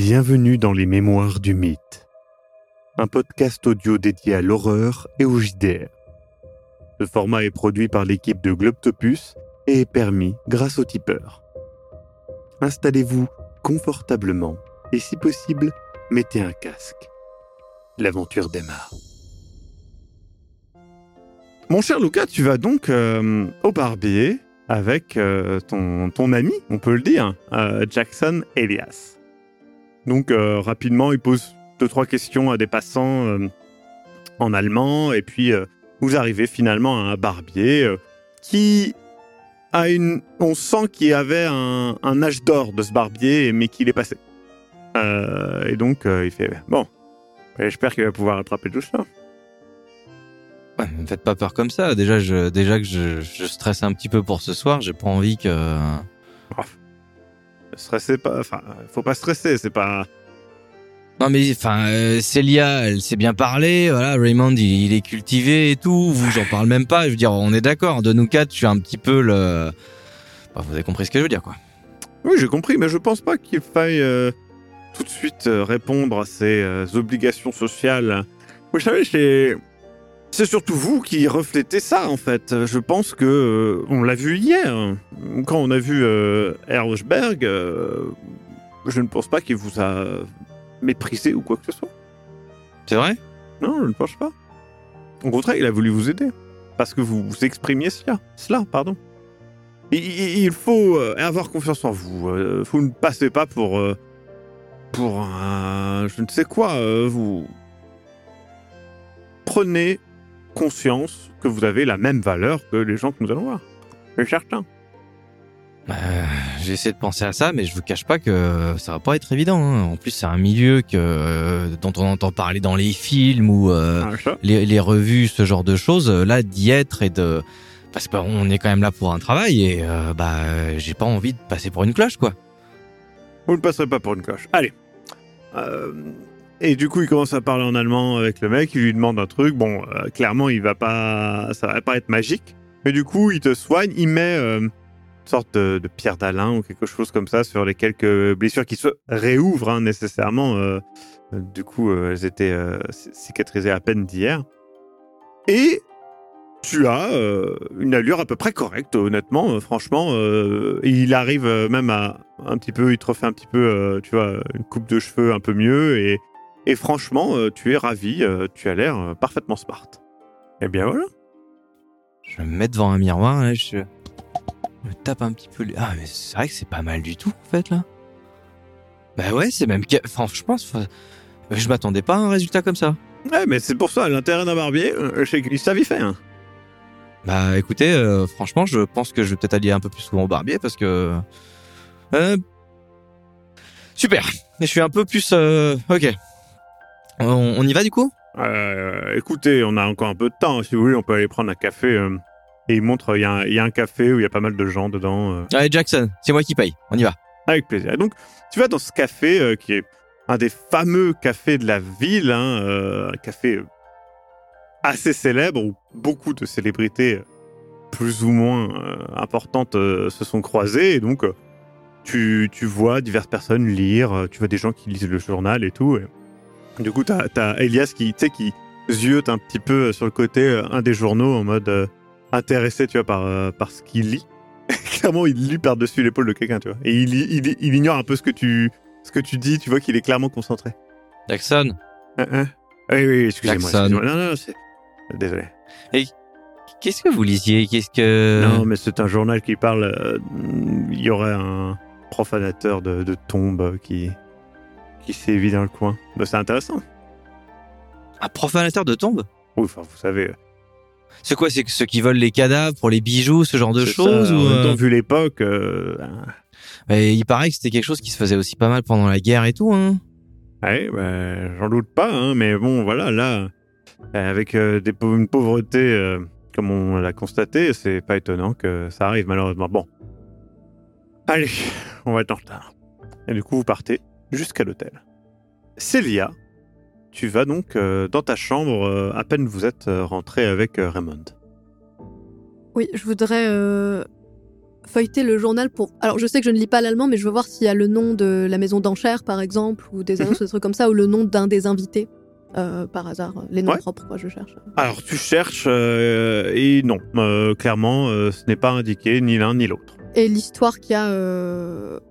Bienvenue 0.00 0.58
dans 0.58 0.72
les 0.72 0.86
Mémoires 0.86 1.40
du 1.40 1.54
Mythe, 1.54 2.06
un 2.98 3.08
podcast 3.08 3.66
audio 3.66 3.98
dédié 3.98 4.36
à 4.36 4.42
l'horreur 4.42 5.08
et 5.18 5.24
au 5.24 5.40
JDR. 5.40 5.88
Ce 7.00 7.04
format 7.04 7.42
est 7.42 7.50
produit 7.50 7.88
par 7.88 8.04
l'équipe 8.04 8.40
de 8.40 8.52
Globtopus 8.52 9.34
et 9.66 9.80
est 9.80 9.90
permis 9.90 10.36
grâce 10.46 10.78
au 10.78 10.84
tipeur. 10.84 11.42
Installez-vous 12.60 13.26
confortablement 13.64 14.56
et 14.92 15.00
si 15.00 15.16
possible, 15.16 15.72
mettez 16.12 16.42
un 16.42 16.52
casque. 16.52 17.08
L'aventure 17.98 18.50
démarre. 18.50 18.94
Mon 21.70 21.80
cher 21.80 21.98
Lucas, 21.98 22.26
tu 22.26 22.44
vas 22.44 22.56
donc 22.56 22.88
euh, 22.88 23.48
au 23.64 23.72
barbier 23.72 24.38
avec 24.68 25.16
euh, 25.16 25.58
ton, 25.58 26.32
ami, 26.32 26.52
on 26.70 26.78
peut 26.78 26.94
le 26.94 27.02
dire, 27.02 27.34
euh, 27.52 27.84
Jackson 27.90 28.44
Elias. 28.54 29.17
Donc 30.08 30.30
euh, 30.30 30.60
rapidement, 30.60 31.12
il 31.12 31.18
pose 31.18 31.54
deux 31.78 31.88
trois 31.88 32.06
questions 32.06 32.50
à 32.50 32.56
des 32.56 32.66
passants 32.66 33.26
euh, 33.26 33.48
en 34.38 34.52
allemand 34.54 35.12
et 35.12 35.22
puis 35.22 35.52
euh, 35.52 35.66
vous 36.00 36.16
arrivez 36.16 36.46
finalement 36.46 36.98
à 36.98 37.12
un 37.12 37.16
barbier 37.16 37.88
qui 38.42 38.94
a 39.72 39.88
une, 39.90 40.22
on 40.40 40.54
sent 40.54 40.88
qu'il 40.90 41.12
avait 41.12 41.46
un, 41.48 42.22
âge 42.22 42.42
d'or 42.42 42.72
de 42.72 42.82
ce 42.82 42.92
barbier 42.92 43.52
mais 43.52 43.68
qu'il 43.68 43.88
est 43.88 43.92
passé. 43.92 44.16
Et 44.96 45.76
donc 45.76 46.00
il 46.06 46.30
fait 46.30 46.50
bon, 46.68 46.86
j'espère 47.58 47.94
qu'il 47.94 48.04
va 48.04 48.10
pouvoir 48.10 48.36
rattraper 48.36 48.70
tout 48.70 48.80
ça. 48.80 48.98
Ouais, 50.78 50.86
me 50.96 51.06
faites 51.06 51.22
pas 51.22 51.34
peur 51.34 51.54
comme 51.54 51.70
ça. 51.70 51.94
Déjà, 51.94 52.18
déjà 52.50 52.78
que 52.78 52.84
je, 52.84 53.20
je 53.20 53.44
stresse 53.44 53.82
un 53.82 53.92
petit 53.92 54.08
peu 54.08 54.22
pour 54.22 54.40
ce 54.40 54.54
soir, 54.54 54.80
j'ai 54.80 54.92
pas 54.92 55.08
envie 55.08 55.36
que. 55.36 55.76
Stressez 57.78 58.18
pas, 58.18 58.40
enfin 58.40 58.60
faut 58.92 59.02
pas 59.02 59.14
stresser, 59.14 59.56
c'est 59.56 59.70
pas. 59.70 60.04
Non 61.20 61.30
mais 61.30 61.50
enfin, 61.50 61.86
euh, 61.86 62.20
Célia, 62.20 62.88
elle 62.88 63.00
sait 63.00 63.16
bien 63.16 63.34
parler. 63.34 63.90
Voilà, 63.90 64.14
Raymond, 64.14 64.50
il, 64.50 64.60
il 64.60 64.92
est 64.92 65.00
cultivé 65.00 65.70
et 65.70 65.76
tout. 65.76 66.12
Vous, 66.12 66.30
j'en 66.30 66.44
parle 66.44 66.66
même 66.66 66.86
pas. 66.86 67.04
Je 67.04 67.10
veux 67.10 67.16
dire, 67.16 67.32
on 67.32 67.52
est 67.52 67.60
d'accord. 67.60 68.02
De 68.02 68.12
nous 68.12 68.26
quatre, 68.26 68.52
je 68.52 68.56
suis 68.56 68.66
un 68.66 68.78
petit 68.78 68.98
peu 68.98 69.20
le. 69.20 69.70
Enfin, 70.54 70.66
vous 70.68 70.74
avez 70.74 70.82
compris 70.82 71.06
ce 71.06 71.10
que 71.10 71.18
je 71.18 71.22
veux 71.22 71.28
dire, 71.28 71.42
quoi. 71.42 71.56
Oui, 72.24 72.36
j'ai 72.38 72.48
compris, 72.48 72.76
mais 72.76 72.88
je 72.88 72.98
pense 72.98 73.20
pas 73.20 73.38
qu'il 73.38 73.60
faille 73.60 74.00
euh, 74.00 74.30
tout 74.94 75.02
de 75.02 75.08
suite 75.08 75.46
euh, 75.46 75.64
répondre 75.64 76.20
à 76.20 76.26
ces 76.26 76.62
euh, 76.62 76.86
obligations 76.94 77.52
sociales. 77.52 78.24
Vous 78.72 78.80
savez, 78.80 79.04
c'est 79.04 79.56
c'est 80.30 80.46
surtout 80.46 80.74
vous 80.74 81.00
qui 81.00 81.26
reflétez 81.26 81.80
ça 81.80 82.08
en 82.08 82.16
fait. 82.16 82.64
Je 82.66 82.78
pense 82.78 83.14
que 83.14 83.24
euh, 83.24 83.86
on 83.88 84.02
l'a 84.02 84.14
vu 84.14 84.36
hier 84.38 84.96
quand 85.46 85.58
on 85.58 85.70
a 85.70 85.78
vu 85.78 86.02
euh, 86.04 86.54
Erlsberg. 86.68 87.44
euh, 87.44 88.04
je 88.86 89.00
ne 89.00 89.08
pense 89.08 89.28
pas 89.28 89.40
qu'il 89.40 89.56
vous 89.56 89.80
a 89.80 90.04
méprisé 90.82 91.34
ou 91.34 91.40
quoi 91.40 91.56
que 91.56 91.66
ce 91.66 91.72
soit. 91.72 91.88
C'est 92.86 92.94
vrai? 92.94 93.16
Non, 93.60 93.80
je 93.82 93.86
ne 93.88 93.92
pense 93.92 94.14
pas. 94.16 94.30
Au 95.24 95.30
contraire, 95.30 95.56
il 95.56 95.66
a 95.66 95.70
voulu 95.70 95.90
vous 95.90 96.08
aider 96.08 96.28
parce 96.76 96.94
que 96.94 97.00
vous, 97.00 97.28
vous 97.28 97.44
exprimiez 97.44 97.90
cela. 97.90 98.20
Cela, 98.36 98.64
pardon. 98.70 98.96
Il, 99.90 100.04
il- 100.44 100.52
faut 100.52 100.96
euh, 100.96 101.14
avoir 101.18 101.50
confiance 101.50 101.84
en 101.84 101.90
vous. 101.90 102.30
Vous 102.64 102.80
ne 102.82 102.90
passez 102.90 103.30
pas 103.30 103.46
pour 103.46 103.80
pour 104.92 105.20
un 105.20 106.06
je 106.08 106.22
ne 106.22 106.28
sais 106.28 106.44
quoi. 106.44 106.74
vous 107.08 107.46
prenez 109.44 109.98
conscience 110.58 111.30
que 111.40 111.48
vous 111.48 111.64
avez 111.64 111.84
la 111.84 111.96
même 111.96 112.20
valeur 112.20 112.60
que 112.70 112.76
les 112.76 112.96
gens 112.96 113.12
que 113.12 113.18
nous 113.22 113.30
allons 113.30 113.44
voir. 113.44 113.60
C'est 114.16 114.28
certain. 114.28 114.64
Euh, 115.90 115.94
J'ai 116.60 116.74
essayé 116.74 116.92
de 116.92 116.98
penser 116.98 117.24
à 117.24 117.32
ça, 117.32 117.52
mais 117.52 117.64
je 117.64 117.74
vous 117.74 117.80
cache 117.80 118.04
pas 118.04 118.18
que 118.18 118.74
ça 118.76 118.92
va 118.92 118.98
pas 118.98 119.16
être 119.16 119.32
évident. 119.32 119.58
hein. 119.58 119.82
En 119.84 119.96
plus, 119.96 120.10
c'est 120.10 120.26
un 120.26 120.36
milieu 120.36 120.82
que 120.82 120.96
euh, 120.96 121.68
dont 121.80 121.92
on 121.96 122.04
entend 122.04 122.30
parler 122.30 122.60
dans 122.60 122.76
les 122.76 122.92
films 122.92 123.48
ou 123.48 123.70
euh, 123.70 124.04
Ah, 124.26 124.36
les, 124.42 124.66
les 124.66 124.80
revues, 124.80 125.28
ce 125.28 125.46
genre 125.46 125.64
de 125.64 125.76
choses. 125.76 126.10
euh, 126.10 126.24
Là, 126.26 126.42
d'y 126.42 126.70
être 126.70 127.02
et 127.02 127.08
de 127.10 127.42
parce 127.90 128.06
qu'on 128.06 128.50
est 128.50 128.58
quand 128.58 128.68
même 128.68 128.82
là 128.82 128.92
pour 128.92 129.14
un 129.14 129.18
travail 129.18 129.62
et 129.64 129.82
bah 130.14 130.76
j'ai 130.76 130.92
pas 130.92 131.06
envie 131.06 131.32
de 131.32 131.38
passer 131.48 131.70
pour 131.70 131.84
une 131.84 131.94
cloche, 131.94 132.18
quoi. 132.18 132.34
Vous 133.46 133.54
ne 133.56 133.60
passerez 133.62 133.86
pas 133.86 133.98
pour 133.98 134.12
une 134.12 134.20
coche. 134.20 134.46
Allez. 134.52 134.74
Et 136.60 136.74
du 136.74 136.88
coup, 136.88 137.02
il 137.02 137.08
commence 137.08 137.34
à 137.34 137.40
parler 137.40 137.64
en 137.64 137.74
allemand 137.74 138.16
avec 138.16 138.40
le 138.40 138.48
mec. 138.48 138.74
Il 138.74 138.82
lui 138.82 138.92
demande 138.92 139.18
un 139.20 139.26
truc. 139.26 139.54
Bon, 139.54 139.82
euh, 139.94 140.08
clairement, 140.08 140.48
il 140.48 140.60
va 140.60 140.74
pas, 140.74 141.50
ça 141.52 141.68
va 141.68 141.80
pas 141.80 141.96
être 141.96 142.08
magique. 142.08 142.56
Mais 142.84 142.90
du 142.90 143.04
coup, 143.04 143.30
il 143.30 143.40
te 143.40 143.54
soigne. 143.54 143.92
Il 143.96 144.08
met 144.08 144.36
euh, 144.36 144.60
une 144.60 144.70
sorte 145.24 145.54
de, 145.54 145.78
de 145.80 145.88
pierre 145.88 146.16
d'Alain 146.16 146.56
ou 146.56 146.62
quelque 146.62 146.86
chose 146.86 147.12
comme 147.12 147.28
ça 147.28 147.44
sur 147.44 147.64
les 147.64 147.74
quelques 147.74 148.34
blessures 148.34 148.66
qui 148.66 148.74
se 148.74 148.88
réouvrent 149.08 149.70
hein, 149.70 149.80
nécessairement. 149.82 150.56
euh, 150.56 150.80
du 151.32 151.62
coup, 151.62 151.92
elles 151.92 152.24
étaient 152.24 152.56
cicatrisées 152.90 153.70
à 153.70 153.80
peine 153.80 154.06
d'hier. 154.06 154.44
Et 155.46 155.82
tu 156.62 156.86
as 156.86 157.10
une 157.78 157.94
allure 157.94 158.18
à 158.20 158.24
peu 158.24 158.34
près 158.34 158.52
correcte, 158.52 158.96
honnêtement. 158.96 159.60
franchement, 159.60 160.08
il 160.82 161.12
arrive 161.12 161.44
même 161.68 161.90
à 161.90 162.20
un 162.46 162.56
petit 162.56 162.72
peu, 162.72 162.92
il 162.92 162.96
te 162.96 163.04
refait 163.04 163.26
un 163.26 163.34
petit 163.34 163.46
peu, 163.46 164.00
tu 164.02 164.16
vois, 164.16 164.40
une 164.54 164.64
coupe 164.64 164.88
de 164.88 164.98
cheveux 164.98 165.34
un 165.34 165.38
peu 165.38 165.52
mieux. 165.52 165.98
Et, 165.98 166.18
et 166.70 166.76
franchement, 166.76 167.34
euh, 167.36 167.50
tu 167.50 167.72
es 167.72 167.76
ravi. 167.76 168.22
euh, 168.22 168.46
tu 168.54 168.68
as 168.68 168.74
l'air 168.74 168.96
euh, 168.96 169.14
parfaitement 169.14 169.56
smart. 169.56 169.88
Eh 170.60 170.68
bien 170.68 170.86
voilà. 170.86 171.04
Je 172.22 172.42
me 172.42 172.46
mets 172.46 172.68
devant 172.68 172.90
un 172.92 172.98
miroir, 172.98 173.40
là, 173.42 173.54
je 173.54 173.78
je 174.84 174.88
me 174.88 174.94
tape 175.02 175.22
un 175.22 175.32
petit 175.32 175.48
peu. 175.48 175.64
les- 175.64 175.74
Ah, 175.76 175.92
mais 175.96 176.06
c'est 176.06 176.36
vrai 176.36 176.46
que 176.46 176.54
c'est 176.54 176.68
pas 176.68 176.82
mal 176.82 177.02
du 177.02 177.16
tout, 177.16 177.30
en 177.30 177.50
fait, 177.50 177.70
là. 177.70 177.82
Bah 179.16 179.32
ouais, 179.32 179.50
c'est 179.50 179.66
même. 179.66 179.84
que- 179.84 180.06
Franchement, 180.06 180.56
c'est- 180.58 180.88
je 181.50 181.68
m'attendais 181.68 182.02
pas 182.02 182.14
à 182.14 182.18
un 182.18 182.28
résultat 182.28 182.62
comme 182.62 182.76
ça. 182.76 182.94
Ouais, 183.32 183.46
mais 183.46 183.58
c'est 183.58 183.74
pour 183.74 183.90
ça, 183.90 184.08
l'intérêt 184.08 184.44
d'un 184.44 184.54
barbier, 184.54 184.92
c'est 185.26 185.42
qu'il 185.42 185.58
savait 185.58 185.84
faire. 185.84 186.14
Bah 187.24 187.58
écoutez, 187.58 187.92
euh, 187.92 188.26
franchement, 188.26 188.64
je 188.66 188.80
pense 188.80 189.12
que 189.12 189.24
je 189.24 189.30
vais 189.30 189.36
peut-être 189.36 189.54
aller 189.54 189.72
un 189.72 189.80
peu 189.80 189.88
plus 189.88 190.02
souvent 190.02 190.22
au 190.24 190.28
barbier 190.28 190.58
parce 190.58 190.76
que. 190.76 191.18
Euh... 192.14 192.36
Super. 193.94 194.24
Mais 194.60 194.66
je 194.66 194.70
suis 194.70 194.80
un 194.80 194.88
peu 194.88 195.04
plus. 195.04 195.30
euh, 195.32 195.76
Ok. 195.90 196.14
On, 197.20 197.54
on 197.58 197.62
y 197.64 197.72
va 197.72 197.82
du 197.82 197.90
coup? 197.90 198.12
Euh, 198.38 199.16
écoutez, 199.16 199.64
on 199.64 199.76
a 199.76 199.86
encore 199.86 200.08
un 200.08 200.14
peu 200.14 200.28
de 200.28 200.34
temps. 200.40 200.62
Si 200.62 200.74
vous 200.74 200.82
voulez, 200.82 200.94
on 200.94 201.02
peut 201.02 201.14
aller 201.14 201.28
prendre 201.28 201.50
un 201.50 201.54
café. 201.54 201.88
euh, 201.88 202.16
et 202.68 202.74
il 202.76 202.82
montre, 202.82 203.16
il 203.16 203.22
y, 203.22 203.24
a 203.24 203.30
un- 203.32 203.44
il 203.44 203.54
y 203.54 203.58
a 203.58 203.64
un 203.64 203.70
café 203.70 204.12
où 204.12 204.18
il 204.18 204.22
y 204.22 204.26
a 204.26 204.28
pas 204.30 204.40
mal 204.40 204.54
de 204.54 204.66
gens 204.66 204.88
dedans. 204.90 205.32
euh. 205.32 205.44
Allez, 205.54 205.68
Jackson, 205.70 206.10
c'est 206.22 206.32
moi 206.32 206.42
qui 206.42 206.54
paye. 206.54 206.74
On 206.90 206.98
y 206.98 207.02
va. 207.02 207.14
Avec 207.46 207.66
plaisir. 207.66 207.92
Et 207.94 207.96
donc, 207.96 208.12
tu 208.52 208.60
vas 208.60 208.68
dans 208.68 208.78
ce 208.78 208.92
café 208.92 209.40
euh, 209.40 209.54
qui 209.56 209.72
est 209.72 209.84
un 210.28 210.36
des 210.36 210.50
fameux 210.50 211.14
cafés 211.22 211.56
de 211.56 211.66
la 211.66 211.78
ville, 211.80 212.30
hein, 212.30 213.08
un 213.12 213.16
café 213.16 213.60
assez 214.82 215.14
célèbre 215.14 215.62
où 215.64 215.74
beaucoup 215.94 216.34
de 216.34 216.44
célébrités 216.44 217.20
plus 217.90 218.22
ou 218.22 218.30
moins 218.30 218.68
importantes 219.16 219.72
se 219.72 220.24
sont 220.24 220.42
croisées. 220.42 220.94
Et 220.96 221.00
donc, 221.00 221.24
tu, 222.04 222.50
tu 222.52 222.66
vois 222.66 223.00
diverses 223.00 223.26
personnes 223.26 223.66
lire, 223.66 224.26
tu 224.30 224.38
vois 224.40 224.48
des 224.48 224.58
gens 224.58 224.72
qui 224.72 224.90
lisent 224.90 225.08
le 225.08 225.18
journal 225.18 225.64
et 225.64 225.70
tout. 225.70 225.96
Et 225.96 226.04
du 226.80 226.92
coup, 226.92 227.04
tu 227.04 227.12
as, 227.12 227.60
Elias 227.60 227.92
qui, 227.94 228.12
tu 228.12 228.26
sais, 228.26 228.30
qui 228.30 228.52
ziote 228.90 229.28
un 229.28 229.38
petit 229.38 229.58
peu 229.58 229.88
euh, 229.88 229.92
sur 229.92 230.04
le 230.04 230.10
côté 230.10 230.40
euh, 230.42 230.62
un 230.70 230.82
des 230.82 230.94
journaux 230.94 231.34
en 231.34 231.44
mode 231.44 231.68
euh, 231.68 231.86
intéressé, 232.32 232.86
tu 232.86 232.98
vois, 232.98 233.04
par, 233.04 233.24
euh, 233.24 233.50
par 233.50 233.70
ce 233.70 233.82
qu'il 233.82 234.10
lit. 234.10 234.26
Clairement, 234.84 235.26
il 235.26 235.36
lit 235.48 235.58
par-dessus 235.58 236.02
l'épaule 236.02 236.26
de 236.26 236.32
quelqu'un, 236.32 236.58
tu 236.58 236.68
vois. 236.68 236.78
Et 236.84 236.94
il, 237.02 237.14
il, 237.14 237.56
il 237.60 237.74
ignore 237.74 237.96
un 237.96 238.02
peu 238.02 238.16
ce 238.16 238.22
que 238.22 238.30
tu, 238.30 238.70
ce 239.02 239.12
que 239.12 239.20
tu 239.20 239.38
dis, 239.38 239.58
tu 239.58 239.70
vois 239.70 239.80
qu'il 239.80 239.96
est 239.96 240.00
clairement 240.00 240.28
concentré. 240.28 240.70
Jackson, 241.28 241.72
hein 242.18 242.46
oui, 242.90 243.06
oui, 243.06 243.24
excusez-moi. 243.26 243.70
Jackson. 243.70 243.84
excusez-moi. 243.84 244.14
Non, 244.14 244.30
non, 244.30 244.36
c'est... 244.36 244.54
Désolé. 245.14 245.44
qu'est-ce 246.80 247.02
que 247.02 247.08
vous 247.08 247.22
lisiez? 247.22 247.66
Qu'est-ce 247.66 247.90
que. 247.90 248.44
Non, 248.44 248.64
mais 248.64 248.76
c'est 248.76 249.00
un 249.00 249.06
journal 249.06 249.40
qui 249.40 249.56
parle... 249.56 249.84
euh, 249.84 250.18
il 250.90 251.00
y 251.00 251.10
aurait 251.10 251.32
un 251.32 251.78
profanateur 252.10 252.82
de, 252.82 253.02
de 253.04 253.16
tombes 253.28 253.78
qui, 253.82 254.10
qui 255.08 255.14
sévit 255.14 255.50
dans 255.50 255.62
le 255.62 255.68
coin. 255.68 255.96
Bah, 256.16 256.26
c'est 256.26 256.36
intéressant. 256.36 256.82
Un 258.20 258.28
profanateur 258.28 258.84
de 258.84 258.94
tombes 258.94 259.22
Oui, 259.56 259.64
enfin, 259.64 259.80
vous 259.80 259.96
savez... 259.96 260.32
C'est 261.22 261.34
quoi 261.34 261.48
C'est 261.48 261.66
ceux 261.66 261.86
qui 261.86 262.02
volent 262.02 262.20
les 262.20 262.30
cadavres 262.30 262.76
pour 262.78 262.90
les 262.90 263.00
bijoux, 263.00 263.46
ce 263.46 263.56
genre 263.56 263.72
de 263.72 263.86
choses 263.86 264.30
ou 264.30 264.36
euh, 264.36 264.74
vu 264.74 264.90
l'époque... 264.90 265.40
euh, 265.40 265.96
Et 266.90 267.14
il 267.14 267.24
paraît 267.24 267.48
que 267.48 267.54
c'était 267.54 267.70
quelque 267.70 267.84
chose 267.84 268.02
qui 268.02 268.10
se 268.10 268.18
faisait 268.18 268.36
aussi 268.36 268.54
pas 268.54 268.68
mal 268.68 268.82
pendant 268.82 269.06
la 269.06 269.18
guerre 269.18 269.46
et 269.46 269.54
tout. 269.54 269.72
Hein. 269.72 269.98
Ouais, 270.62 270.90
bah, 270.92 271.56
j'en 271.56 271.70
doute 271.70 271.88
pas, 271.94 272.12
hein, 272.12 272.34
mais 272.34 272.58
bon, 272.58 272.84
voilà, 272.84 273.10
là, 273.10 273.48
euh, 274.14 274.30
avec 274.30 274.54
euh, 274.54 274.78
des 274.80 274.92
une 275.00 275.26
pauvreté 275.26 275.78
euh, 275.78 276.18
comme 276.54 276.70
on 276.70 276.96
l'a 276.96 277.14
constaté, 277.14 277.72
c'est 277.72 278.02
pas 278.02 278.18
étonnant 278.18 278.52
que 278.52 278.88
ça 278.90 279.06
arrive 279.06 279.26
malheureusement. 279.26 279.68
Bon. 279.70 279.86
Allez, 281.26 281.48
on 282.04 282.12
va 282.12 282.20
être 282.20 282.30
en 282.32 282.34
retard. 282.36 282.74
Et 283.26 283.32
du 283.32 283.42
coup, 283.42 283.56
vous 283.56 283.64
partez 283.64 284.00
jusqu'à 284.32 284.64
l'hôtel. 284.64 285.02
Célia, 285.76 286.30
tu 287.12 287.28
vas 287.28 287.44
donc 287.44 287.76
euh, 287.76 288.08
dans 288.08 288.22
ta 288.22 288.36
chambre 288.36 288.84
euh, 288.86 289.10
à 289.14 289.24
peine 289.24 289.46
vous 289.46 289.64
êtes 289.64 289.88
euh, 289.88 290.04
rentré 290.04 290.44
avec 290.44 290.72
Raymond. 290.76 291.24
Oui, 292.74 292.88
je 292.94 293.04
voudrais 293.04 293.46
euh, 293.48 294.04
feuilleter 294.86 295.22
le 295.22 295.38
journal 295.38 295.70
pour. 295.70 295.90
Alors, 296.00 296.18
je 296.18 296.26
sais 296.26 296.40
que 296.40 296.44
je 296.44 296.50
ne 296.50 296.58
lis 296.58 296.66
pas 296.66 296.80
l'allemand, 296.80 297.08
mais 297.08 297.16
je 297.16 297.24
veux 297.24 297.30
voir 297.30 297.44
s'il 297.46 297.64
y 297.66 297.68
a 297.68 297.74
le 297.74 297.86
nom 297.86 298.14
de 298.14 298.46
la 298.48 298.58
maison 298.58 298.80
d'enchères, 298.80 299.24
par 299.24 299.40
exemple, 299.40 299.86
ou 299.92 300.04
des 300.04 300.20
annonces, 300.22 300.40
des 300.40 300.46
trucs 300.48 300.62
comme 300.62 300.74
ça, 300.74 300.88
ou 300.88 300.92
le 300.92 301.06
nom 301.06 301.24
d'un 301.24 301.46
des 301.46 301.66
invités. 301.66 302.08
euh, 302.56 302.86
par 302.86 303.06
hasard, 303.06 303.34
les 303.50 303.60
noms 303.60 303.72
Ouais. 303.72 303.78
propres, 303.78 304.06
quoi, 304.08 304.16
je 304.16 304.26
cherche. 304.28 304.54
Alors 304.78 305.02
tu 305.02 305.16
cherches 305.16 305.66
euh, 305.66 306.50
et 306.54 306.82
non, 306.82 306.96
clairement, 307.58 308.08
ce 308.32 308.42
n'est 308.46 308.56
pas 308.56 308.70
indiqué 308.70 309.20
ni 309.20 309.36
l'un 309.36 309.52
ni 309.54 309.66
l'autre. 309.66 309.98
Et 310.14 310.28
l'histoire 310.28 310.80
qu'il 310.80 310.92
y 310.92 310.94
a 310.94 311.10